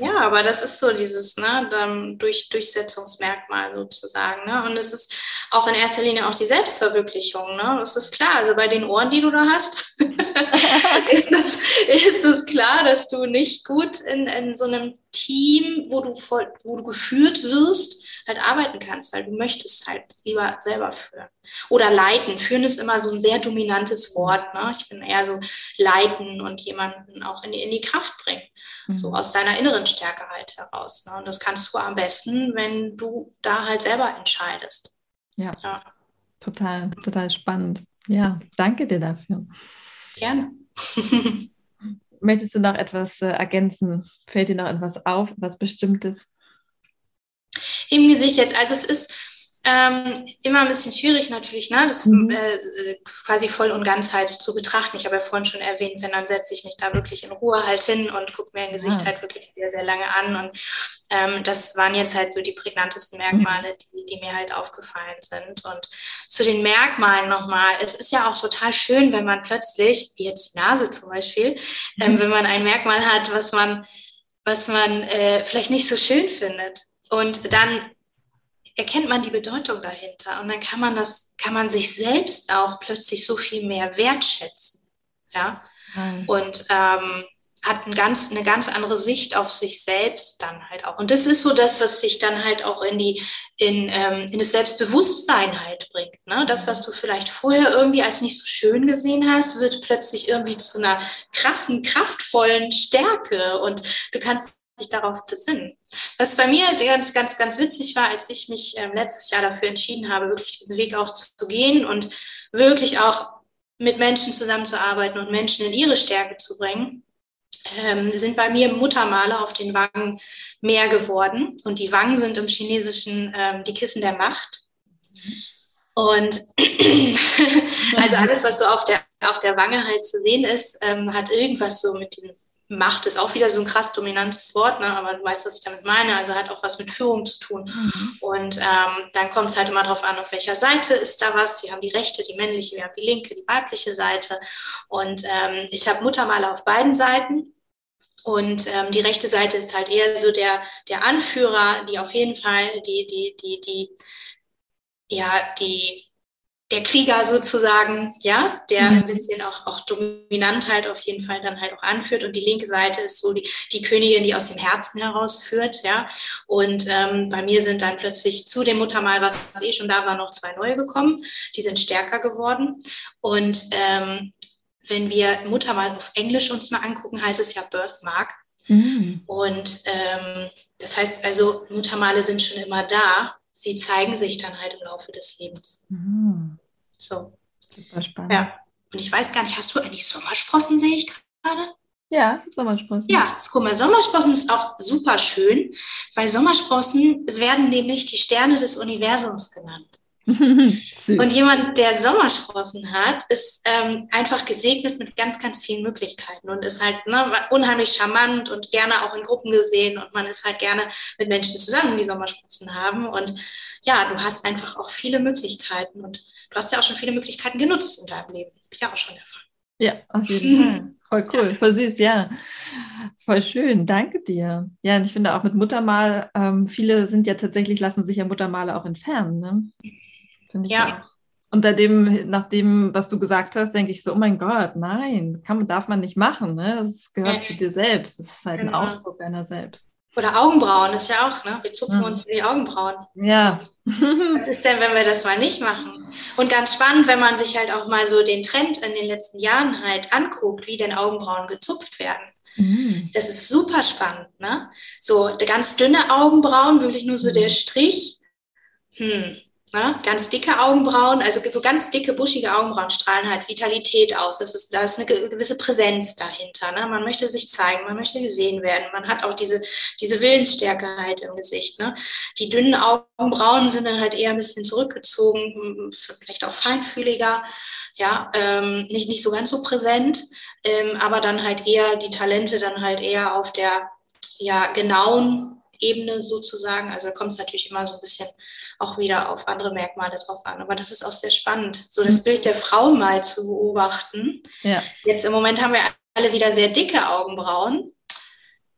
[0.00, 4.46] Ja, aber das ist so dieses ne, durch, Durchsetzungsmerkmal sozusagen.
[4.46, 4.64] Ne?
[4.64, 5.14] Und es ist
[5.50, 7.56] auch in erster Linie auch die Selbstverwirklichung.
[7.56, 7.76] Ne?
[7.78, 8.36] Das ist klar.
[8.36, 9.96] Also bei den Ohren, die du da hast,
[11.10, 16.00] ist, es, ist es klar, dass du nicht gut in, in so einem Team, wo
[16.00, 20.92] du, voll, wo du geführt wirst, halt arbeiten kannst, weil du möchtest halt lieber selber
[20.92, 21.28] führen.
[21.68, 22.38] Oder leiten.
[22.38, 24.54] Führen ist immer so ein sehr dominantes Wort.
[24.54, 24.72] Ne?
[24.78, 25.40] Ich bin eher so
[25.78, 28.42] leiten und jemanden auch in die, in die Kraft bringen.
[28.90, 28.96] Mhm.
[28.96, 31.04] So aus deiner inneren Stärke halt heraus.
[31.06, 31.16] Ne?
[31.16, 34.92] Und das kannst du am besten, wenn du da halt selber entscheidest.
[35.36, 35.52] Ja.
[35.62, 35.82] ja.
[36.40, 37.84] Total, total spannend.
[38.08, 39.46] Ja, danke dir dafür.
[40.16, 40.52] Gerne.
[42.20, 44.10] Möchtest du noch etwas äh, ergänzen?
[44.26, 46.32] Fällt dir noch etwas auf, was Bestimmtes?
[47.88, 49.14] Im Gesicht jetzt, also es ist
[49.62, 51.86] ähm, immer ein bisschen schwierig natürlich, ne?
[51.86, 52.30] das mhm.
[52.30, 52.96] äh,
[53.26, 54.96] quasi voll und ganz halt zu betrachten.
[54.96, 57.66] Ich habe ja vorhin schon erwähnt, wenn dann setze ich mich da wirklich in Ruhe
[57.66, 59.06] halt hin und gucke mir ein Gesicht ja.
[59.06, 60.36] halt wirklich sehr, sehr lange an.
[60.36, 60.58] Und
[61.10, 63.96] ähm, das waren jetzt halt so die prägnantesten Merkmale, mhm.
[63.98, 65.62] die, die mir halt aufgefallen sind.
[65.66, 65.90] Und
[66.30, 70.54] zu den Merkmalen nochmal, es ist ja auch total schön, wenn man plötzlich, wie jetzt
[70.54, 71.56] die Nase zum Beispiel,
[72.00, 72.18] ähm, mhm.
[72.18, 73.86] wenn man ein Merkmal hat, was man,
[74.44, 76.84] was man äh, vielleicht nicht so schön findet.
[77.10, 77.90] Und dann
[78.76, 82.80] erkennt man die Bedeutung dahinter und dann kann man das, kann man sich selbst auch
[82.80, 84.80] plötzlich so viel mehr wertschätzen.
[85.32, 85.62] Ja.
[85.94, 86.24] Mhm.
[86.28, 87.24] Und ähm,
[87.62, 90.98] hat ein ganz, eine ganz andere Sicht auf sich selbst dann halt auch.
[90.98, 93.22] Und das ist so das, was sich dann halt auch in die,
[93.56, 96.26] in, ähm, in das Selbstbewusstsein halt bringt.
[96.26, 96.46] Ne?
[96.46, 100.56] Das, was du vielleicht vorher irgendwie als nicht so schön gesehen hast, wird plötzlich irgendwie
[100.56, 101.02] zu einer
[101.32, 105.76] krassen, kraftvollen Stärke und du kannst sich darauf besinnen.
[106.18, 109.68] Was bei mir ganz, ganz, ganz witzig war, als ich mich ähm, letztes Jahr dafür
[109.68, 112.10] entschieden habe, wirklich diesen Weg auch zu, zu gehen und
[112.52, 113.30] wirklich auch
[113.78, 117.02] mit Menschen zusammenzuarbeiten und Menschen in ihre Stärke zu bringen,
[117.78, 120.20] ähm, sind bei mir Muttermale auf den Wangen
[120.60, 121.56] mehr geworden.
[121.64, 124.64] Und die Wangen sind im Chinesischen ähm, die Kissen der Macht.
[125.94, 126.40] Und
[127.96, 131.30] also alles, was so auf der, auf der Wange halt zu sehen ist, ähm, hat
[131.30, 132.32] irgendwas so mit dem
[132.72, 134.86] Macht ist auch wieder so ein krass dominantes Wort, ne?
[134.86, 136.16] aber du weißt, was ich damit meine.
[136.16, 137.64] Also hat auch was mit Führung zu tun.
[137.64, 138.16] Mhm.
[138.20, 141.64] Und ähm, dann kommt es halt immer darauf an, auf welcher Seite ist da was.
[141.64, 144.38] Wir haben die rechte, die männliche, wir haben die linke, die weibliche Seite.
[144.86, 147.54] Und ähm, ich habe Muttermale auf beiden Seiten.
[148.22, 152.36] Und ähm, die rechte Seite ist halt eher so der, der Anführer, die auf jeden
[152.36, 153.90] Fall die, die, die, die,
[155.08, 156.09] ja, die
[156.70, 158.98] der Krieger sozusagen, ja, der mhm.
[158.98, 162.22] ein bisschen auch, auch dominant halt auf jeden Fall dann halt auch anführt.
[162.22, 166.06] Und die linke Seite ist so die, die Königin, die aus dem Herzen herausführt, ja.
[166.46, 170.16] Und ähm, bei mir sind dann plötzlich zu dem Muttermal, was eh schon da war,
[170.16, 171.24] noch zwei neue gekommen.
[171.56, 172.80] Die sind stärker geworden.
[173.20, 174.32] Und ähm,
[174.86, 178.32] wenn wir Muttermal auf Englisch uns mal angucken, heißt es ja Birthmark.
[178.68, 179.22] Mhm.
[179.26, 184.74] Und ähm, das heißt also, Muttermale sind schon immer da sie zeigen sich dann halt
[184.74, 185.86] im Laufe des Lebens.
[185.90, 186.58] Mhm.
[187.00, 187.32] So.
[187.60, 188.32] Super spannend.
[188.32, 188.58] Ja.
[188.92, 191.06] Und ich weiß gar nicht, hast du eigentlich Sommersprossen, sehe ich
[191.42, 191.72] gerade?
[192.10, 193.08] Ja, Sommersprossen.
[193.08, 195.72] Ja, guck mal, Sommersprossen ist auch super schön,
[196.16, 200.00] weil Sommersprossen werden nämlich die Sterne des Universums genannt.
[200.26, 206.64] und jemand, der Sommersprossen hat, ist ähm, einfach gesegnet mit ganz, ganz vielen Möglichkeiten und
[206.64, 210.58] ist halt ne, unheimlich charmant und gerne auch in Gruppen gesehen und man ist halt
[210.58, 210.82] gerne
[211.18, 213.06] mit Menschen zusammen, die Sommersprossen haben.
[213.08, 213.34] Und
[213.82, 217.58] ja, du hast einfach auch viele Möglichkeiten und du hast ja auch schon viele Möglichkeiten
[217.58, 218.50] genutzt in deinem Leben.
[218.50, 219.44] Hab ich ja auch schon erfahren.
[219.78, 220.94] Ja, auf jeden Fall.
[221.10, 222.30] Voll cool, voll süß, ja.
[223.24, 224.70] Voll schön, danke dir.
[224.82, 228.24] Ja, und ich finde auch mit Muttermal, ähm, viele sind ja tatsächlich, lassen sich ja
[228.24, 229.40] Muttermale auch entfernen.
[229.40, 229.62] Ne?
[230.50, 231.00] Finde ich ja.
[231.00, 231.10] auch.
[231.52, 235.42] Unter dem, nach dem, was du gesagt hast, denke ich so, oh mein Gott, nein,
[235.44, 236.54] kann, darf man nicht machen.
[236.54, 236.82] Ne?
[236.84, 237.42] Das gehört ja.
[237.42, 238.20] zu dir selbst.
[238.20, 238.78] Das ist halt genau.
[238.78, 239.90] ein Ausdruck deiner selbst.
[240.16, 241.60] Oder Augenbrauen ist ja auch, ne?
[241.62, 242.06] Wir zupfen ja.
[242.06, 242.96] uns in die Augenbrauen.
[243.14, 243.60] Ja.
[243.84, 245.92] Was ist denn, wenn wir das mal nicht machen?
[246.36, 249.38] Und ganz spannend, wenn man sich halt auch mal so den Trend in den letzten
[249.38, 252.22] Jahren halt anguckt, wie denn Augenbrauen gezupft werden.
[252.56, 253.10] Mhm.
[253.14, 254.70] Das ist super spannend, ne?
[255.00, 257.50] So ganz dünne Augenbrauen, wirklich nur so der mhm.
[257.50, 258.18] Strich.
[258.94, 259.36] Hm,
[259.72, 260.00] Ne?
[260.02, 264.38] Ganz dicke Augenbrauen, also so ganz dicke, buschige Augenbrauen strahlen halt Vitalität aus.
[264.38, 266.72] Das ist, da ist eine gewisse Präsenz dahinter.
[266.72, 266.86] Ne?
[266.86, 268.86] Man möchte sich zeigen, man möchte gesehen werden.
[268.92, 269.60] Man hat auch diese,
[270.00, 271.78] diese Willensstärke halt im Gesicht.
[271.78, 271.94] Ne?
[272.38, 277.44] Die dünnen Augenbrauen sind dann halt eher ein bisschen zurückgezogen, vielleicht auch feinfühliger,
[277.94, 280.24] ja, ähm, nicht, nicht so ganz so präsent,
[280.64, 283.88] ähm, aber dann halt eher die Talente dann halt eher auf der
[284.38, 286.90] ja, genauen Ebene sozusagen.
[286.90, 288.28] Also da kommt es natürlich immer so ein bisschen
[288.78, 290.60] auch wieder auf andere Merkmale drauf an.
[290.60, 292.24] Aber das ist auch sehr spannend, so das mhm.
[292.24, 294.42] Bild der Frau mal zu beobachten.
[294.62, 294.82] Ja.
[295.04, 295.80] Jetzt im Moment haben wir
[296.14, 297.92] alle wieder sehr dicke Augenbrauen.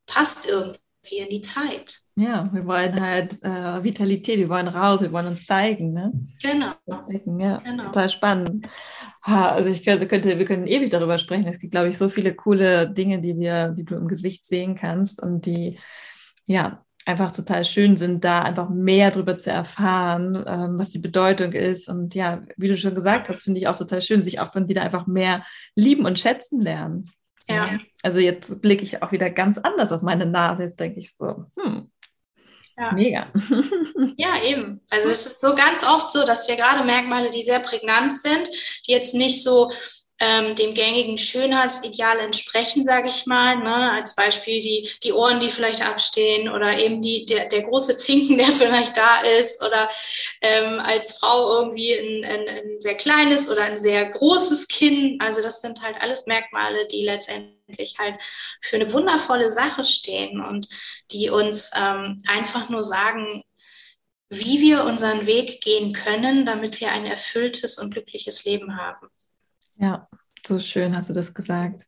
[0.07, 0.79] Passt irgendwie
[1.11, 2.03] in die Zeit.
[2.15, 5.93] Ja, wir wollen halt äh, Vitalität, wir wollen raus, wir wollen uns zeigen.
[5.95, 6.13] Ne?
[6.43, 6.75] Genau.
[7.39, 7.85] Ja, genau.
[7.85, 8.69] total spannend.
[9.23, 11.47] Also ich könnte, könnte, wir können ewig darüber sprechen.
[11.47, 14.75] Es gibt, glaube ich, so viele coole Dinge, die wir, die du im Gesicht sehen
[14.75, 15.79] kannst und die
[16.45, 21.53] ja einfach total schön sind, da einfach mehr darüber zu erfahren, ähm, was die Bedeutung
[21.53, 21.89] ist.
[21.89, 24.69] Und ja, wie du schon gesagt hast, finde ich auch total schön, sich auch dann
[24.69, 25.45] wieder einfach mehr
[25.75, 27.11] lieben und schätzen lernen.
[27.49, 27.79] Ja.
[28.03, 30.63] Also jetzt blicke ich auch wieder ganz anders auf meine Nase.
[30.63, 31.91] Jetzt denke ich so, hm,
[32.77, 32.93] ja.
[32.93, 33.27] Mega.
[34.17, 34.81] ja, eben.
[34.89, 38.49] Also es ist so ganz oft so, dass wir gerade Merkmale, die sehr prägnant sind,
[38.87, 39.71] die jetzt nicht so
[40.23, 43.57] ähm, dem gängigen Schönheitsideal entsprechen, sage ich mal.
[43.57, 43.91] Ne?
[43.91, 48.39] Als Beispiel die, die Ohren, die vielleicht abstehen oder eben die, der, der große Zinken,
[48.39, 49.91] der vielleicht da ist oder
[50.41, 55.19] ähm, als Frau irgendwie ein, ein, ein sehr kleines oder ein sehr großes Kinn.
[55.21, 58.21] Also das sind halt alles Merkmale, die letztendlich halt
[58.61, 60.69] für eine wundervolle Sache stehen und
[61.11, 63.43] die uns ähm, einfach nur sagen,
[64.29, 69.09] wie wir unseren Weg gehen können, damit wir ein erfülltes und glückliches Leben haben.
[69.83, 70.09] Ja,
[70.47, 71.83] so schön hast du das gesagt.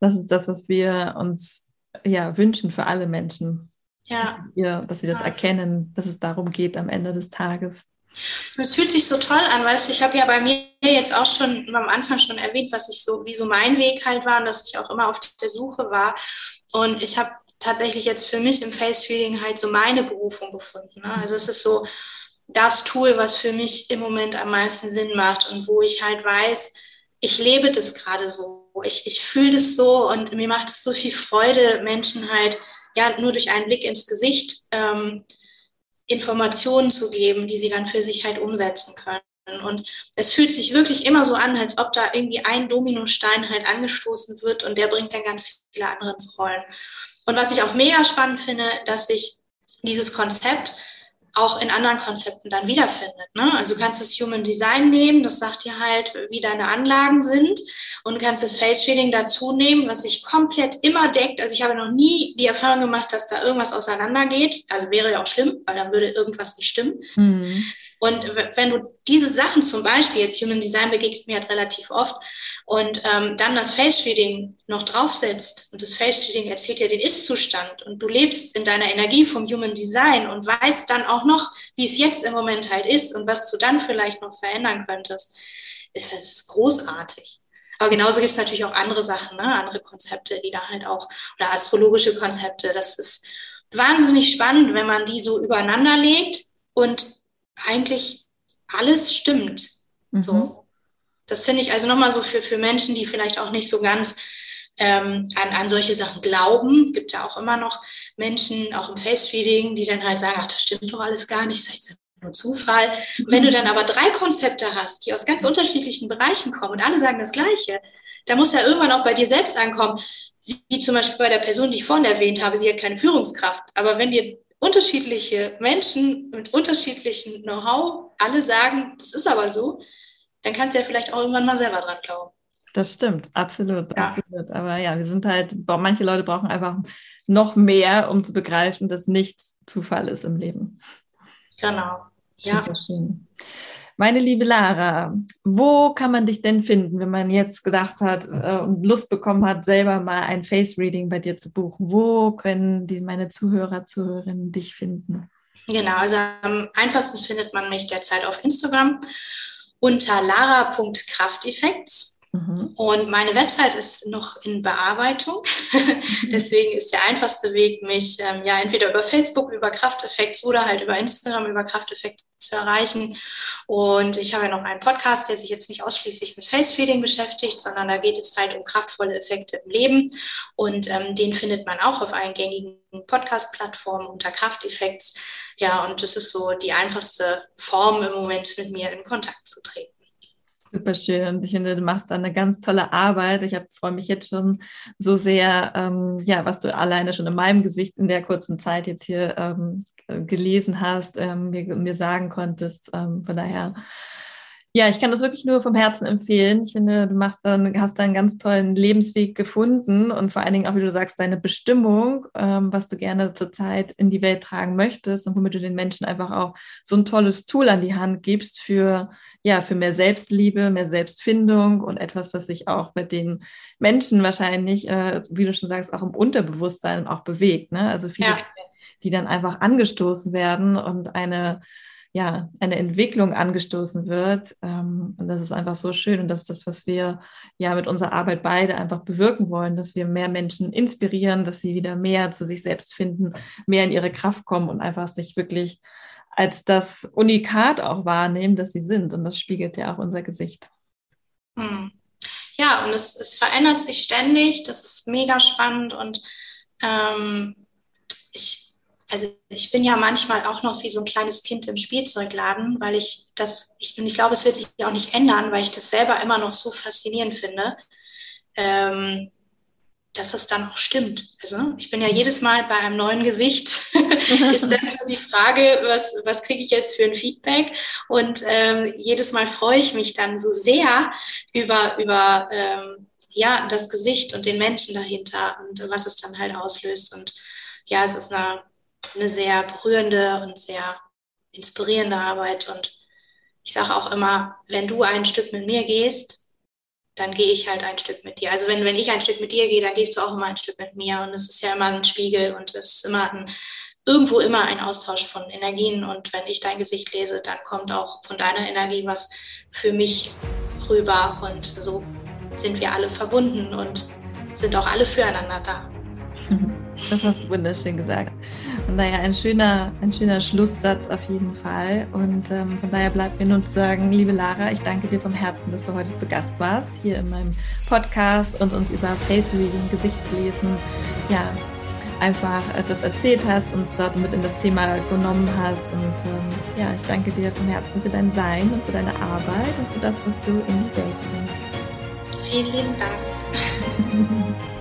[0.00, 1.72] Das ist das, was wir uns
[2.04, 3.72] ja wünschen für alle Menschen.
[4.04, 4.44] Ja.
[4.54, 7.84] ja dass sie das erkennen, dass es darum geht am Ende des Tages.
[8.58, 11.26] Es fühlt sich so toll an, weißt du, ich habe ja bei mir jetzt auch
[11.26, 14.46] schon am Anfang schon erwähnt, was ich so, wie so mein Weg halt war und
[14.46, 16.14] dass ich auch immer auf der Suche war.
[16.72, 17.30] Und ich habe
[17.60, 21.00] tatsächlich jetzt für mich im Face Feeling halt so meine Berufung gefunden.
[21.00, 21.14] Ne?
[21.14, 21.86] Also es ist so
[22.48, 26.24] das Tool, was für mich im Moment am meisten Sinn macht und wo ich halt
[26.24, 26.74] weiß,
[27.20, 28.70] ich lebe das gerade so.
[28.84, 32.58] Ich, ich fühle das so und mir macht es so viel Freude, Menschen halt
[32.96, 35.24] ja nur durch einen Blick ins Gesicht ähm,
[36.06, 39.20] Informationen zu geben, die sie dann für sich halt umsetzen können.
[39.64, 43.66] Und es fühlt sich wirklich immer so an, als ob da irgendwie ein Dominostein halt
[43.66, 46.62] angestoßen wird und der bringt dann ganz viele andere ins Rollen.
[47.26, 49.36] Und was ich auch mega spannend finde, dass sich
[49.82, 50.74] dieses Konzept
[51.34, 53.28] auch in anderen Konzepten dann wiederfindet.
[53.34, 53.56] Ne?
[53.56, 57.60] Also du kannst das Human Design nehmen, das sagt dir halt, wie deine Anlagen sind
[58.04, 61.40] und kannst das Face Shading dazu nehmen, was sich komplett immer deckt.
[61.40, 64.64] Also ich habe noch nie die Erfahrung gemacht, dass da irgendwas auseinandergeht.
[64.70, 67.00] Also wäre ja auch schlimm, weil dann würde irgendwas nicht stimmen.
[67.16, 67.64] Mhm.
[68.00, 72.16] Und wenn du diese Sachen zum Beispiel, jetzt Human Design begegnet mir halt relativ oft,
[72.70, 77.98] und ähm, dann das Face-Feeding noch draufsetzt und das Face-Feeding erzählt dir den Ist-Zustand und
[78.00, 81.98] du lebst in deiner Energie vom Human Design und weißt dann auch noch, wie es
[81.98, 85.36] jetzt im Moment halt ist und was du dann vielleicht noch verändern könntest,
[85.94, 87.40] ist das großartig.
[87.80, 89.42] Aber genauso gibt es natürlich auch andere Sachen, ne?
[89.42, 91.08] andere Konzepte, die da halt auch,
[91.40, 92.72] oder astrologische Konzepte.
[92.72, 93.26] Das ist
[93.72, 97.19] wahnsinnig spannend, wenn man die so übereinander legt und
[97.68, 98.26] eigentlich
[98.68, 99.68] alles stimmt.
[100.10, 100.20] Mhm.
[100.20, 100.66] So.
[101.26, 104.16] Das finde ich also nochmal so für, für Menschen, die vielleicht auch nicht so ganz
[104.78, 106.92] ähm, an, an solche Sachen glauben.
[106.92, 107.82] Gibt ja auch immer noch
[108.16, 111.66] Menschen, auch im Face-Feeding, die dann halt sagen, ach, das stimmt doch alles gar nicht,
[111.68, 112.92] das ist nur Zufall.
[113.26, 116.98] Wenn du dann aber drei Konzepte hast, die aus ganz unterschiedlichen Bereichen kommen und alle
[116.98, 117.80] sagen das Gleiche,
[118.26, 120.02] dann muss ja irgendwann auch bei dir selbst ankommen,
[120.68, 123.62] wie zum Beispiel bei der Person, die ich vorhin erwähnt habe, sie hat keine Führungskraft.
[123.74, 129.80] Aber wenn dir unterschiedliche Menschen mit unterschiedlichem Know-how alle sagen, das ist aber so,
[130.42, 132.30] dann kannst du ja vielleicht auch irgendwann mal selber dran glauben.
[132.72, 134.04] Das stimmt, absolut, ja.
[134.04, 134.50] absolut.
[134.52, 136.76] Aber ja, wir sind halt, manche Leute brauchen einfach
[137.26, 140.80] noch mehr, um zu begreifen, dass nichts Zufall ist im Leben.
[141.60, 141.98] Genau.
[142.36, 142.58] Ja.
[142.58, 143.26] Super schön.
[144.00, 148.56] Meine liebe Lara, wo kann man dich denn finden, wenn man jetzt gedacht hat äh,
[148.56, 151.92] und Lust bekommen hat, selber mal ein Face-Reading bei dir zu buchen?
[151.92, 155.28] Wo können die, meine Zuhörer, Zuhörerinnen dich finden?
[155.68, 159.00] Genau, also am einfachsten findet man mich derzeit auf Instagram
[159.80, 162.09] unter lara.krafteffekts.
[162.32, 162.74] Mhm.
[162.76, 165.42] Und meine Website ist noch in Bearbeitung.
[166.30, 170.82] Deswegen ist der einfachste Weg, mich ähm, ja entweder über Facebook, über Krafteffekt oder halt
[170.82, 173.18] über Instagram, über Krafteffekt zu erreichen.
[173.66, 177.60] Und ich habe ja noch einen Podcast, der sich jetzt nicht ausschließlich mit Face-Feeding beschäftigt,
[177.60, 180.10] sondern da geht es halt um kraftvolle Effekte im Leben.
[180.54, 182.78] Und ähm, den findet man auch auf allen gängigen
[183.08, 185.14] Podcast-Plattformen unter Krafteffekts.
[185.58, 189.60] Ja, und das ist so die einfachste Form im Moment mit mir in Kontakt zu
[189.62, 189.99] treten.
[190.72, 191.42] Super schön.
[191.42, 193.42] Ich finde, du machst da eine ganz tolle Arbeit.
[193.42, 194.62] Ich freue mich jetzt schon
[194.98, 198.86] so sehr, ähm, ja, was du alleine schon in meinem Gesicht in der kurzen Zeit
[198.86, 199.86] jetzt hier ähm,
[200.26, 202.90] gelesen hast, ähm, mir, mir, sagen konntest.
[202.94, 203.74] Ähm, von daher,
[204.72, 206.62] Ja, ich kann das wirklich nur vom Herzen empfehlen.
[206.62, 210.52] Ich finde, du machst dann, hast da einen ganz tollen Lebensweg gefunden und vor allen
[210.52, 214.44] Dingen auch, wie du sagst, deine Bestimmung, ähm, was du gerne zurzeit in die Welt
[214.44, 216.54] tragen möchtest und womit du den Menschen einfach auch
[216.84, 219.10] so ein tolles Tool an die Hand gibst für,
[219.42, 223.42] ja, für mehr Selbstliebe, mehr Selbstfindung und etwas, was sich auch mit den
[223.80, 227.72] Menschen wahrscheinlich, äh, wie du schon sagst, auch im Unterbewusstsein auch bewegt.
[227.72, 227.88] Ne?
[227.88, 228.34] Also viele ja.
[228.34, 228.68] Dinge,
[229.02, 231.60] die dann einfach angestoßen werden und eine
[232.12, 234.56] ja, eine Entwicklung angestoßen wird.
[234.62, 236.20] Ähm, und das ist einfach so schön.
[236.20, 237.20] Und das ist das, was wir
[237.56, 241.74] ja mit unserer Arbeit beide einfach bewirken wollen, dass wir mehr Menschen inspirieren, dass sie
[241.74, 243.32] wieder mehr zu sich selbst finden,
[243.66, 245.80] mehr in ihre Kraft kommen und einfach sich wirklich
[246.30, 249.12] als das Unikat auch wahrnehmen, dass sie sind.
[249.14, 250.68] Und das spiegelt ja auch unser Gesicht.
[251.56, 251.92] Hm.
[252.56, 254.64] Ja, und es, es verändert sich ständig.
[254.64, 256.20] Das ist mega spannend und
[256.82, 257.54] ähm,
[258.32, 258.69] ich,
[259.10, 262.94] also ich bin ja manchmal auch noch wie so ein kleines Kind im Spielzeugladen, weil
[262.94, 265.90] ich das, ich, und ich glaube, es wird sich auch nicht ändern, weil ich das
[265.90, 267.76] selber immer noch so faszinierend finde,
[268.56, 269.30] ähm,
[270.12, 271.28] dass das dann auch stimmt.
[271.42, 273.80] Also ich bin ja jedes Mal bei einem neuen Gesicht,
[274.52, 277.72] ist dann so die Frage, was, was kriege ich jetzt für ein Feedback?
[278.08, 281.12] Und ähm, jedes Mal freue ich mich dann so sehr
[281.52, 286.56] über, über ähm, ja, das Gesicht und den Menschen dahinter und was es dann halt
[286.56, 287.14] auslöst.
[287.14, 287.32] Und
[287.86, 288.62] ja, es ist eine
[289.14, 291.00] eine sehr berührende und sehr
[291.52, 292.68] inspirierende Arbeit.
[292.68, 292.94] Und
[293.62, 296.40] ich sage auch immer, wenn du ein Stück mit mir gehst,
[297.16, 298.50] dann gehe ich halt ein Stück mit dir.
[298.50, 300.56] Also wenn, wenn ich ein Stück mit dir gehe, dann gehst du auch immer ein
[300.56, 301.20] Stück mit mir.
[301.20, 303.50] Und es ist ja immer ein Spiegel und es ist immer ein,
[304.06, 306.04] irgendwo immer ein Austausch von Energien.
[306.04, 309.30] Und wenn ich dein Gesicht lese, dann kommt auch von deiner Energie was
[309.70, 310.30] für mich
[310.88, 311.38] rüber.
[311.42, 312.02] Und so
[312.54, 314.08] sind wir alle verbunden und
[314.54, 315.90] sind auch alle füreinander da.
[317.10, 318.32] Das hast du wunderschön gesagt.
[318.86, 322.06] Von daher ein schöner, ein schöner Schlusssatz auf jeden Fall.
[322.12, 325.32] Und ähm, von daher bleibt mir nur zu sagen, liebe Lara, ich danke dir vom
[325.32, 327.54] Herzen, dass du heute zu Gast warst, hier in meinem
[327.88, 330.68] Podcast und uns über Face Reading, Gesichtslesen,
[331.28, 331.42] ja,
[332.20, 335.92] einfach etwas erzählt hast, uns dort mit in das Thema genommen hast.
[335.92, 339.74] Und ähm, ja, ich danke dir vom Herzen für dein Sein und für deine Arbeit
[339.78, 342.50] und für das, was du in die Welt bringst.
[342.50, 344.56] Vielen lieben Dank.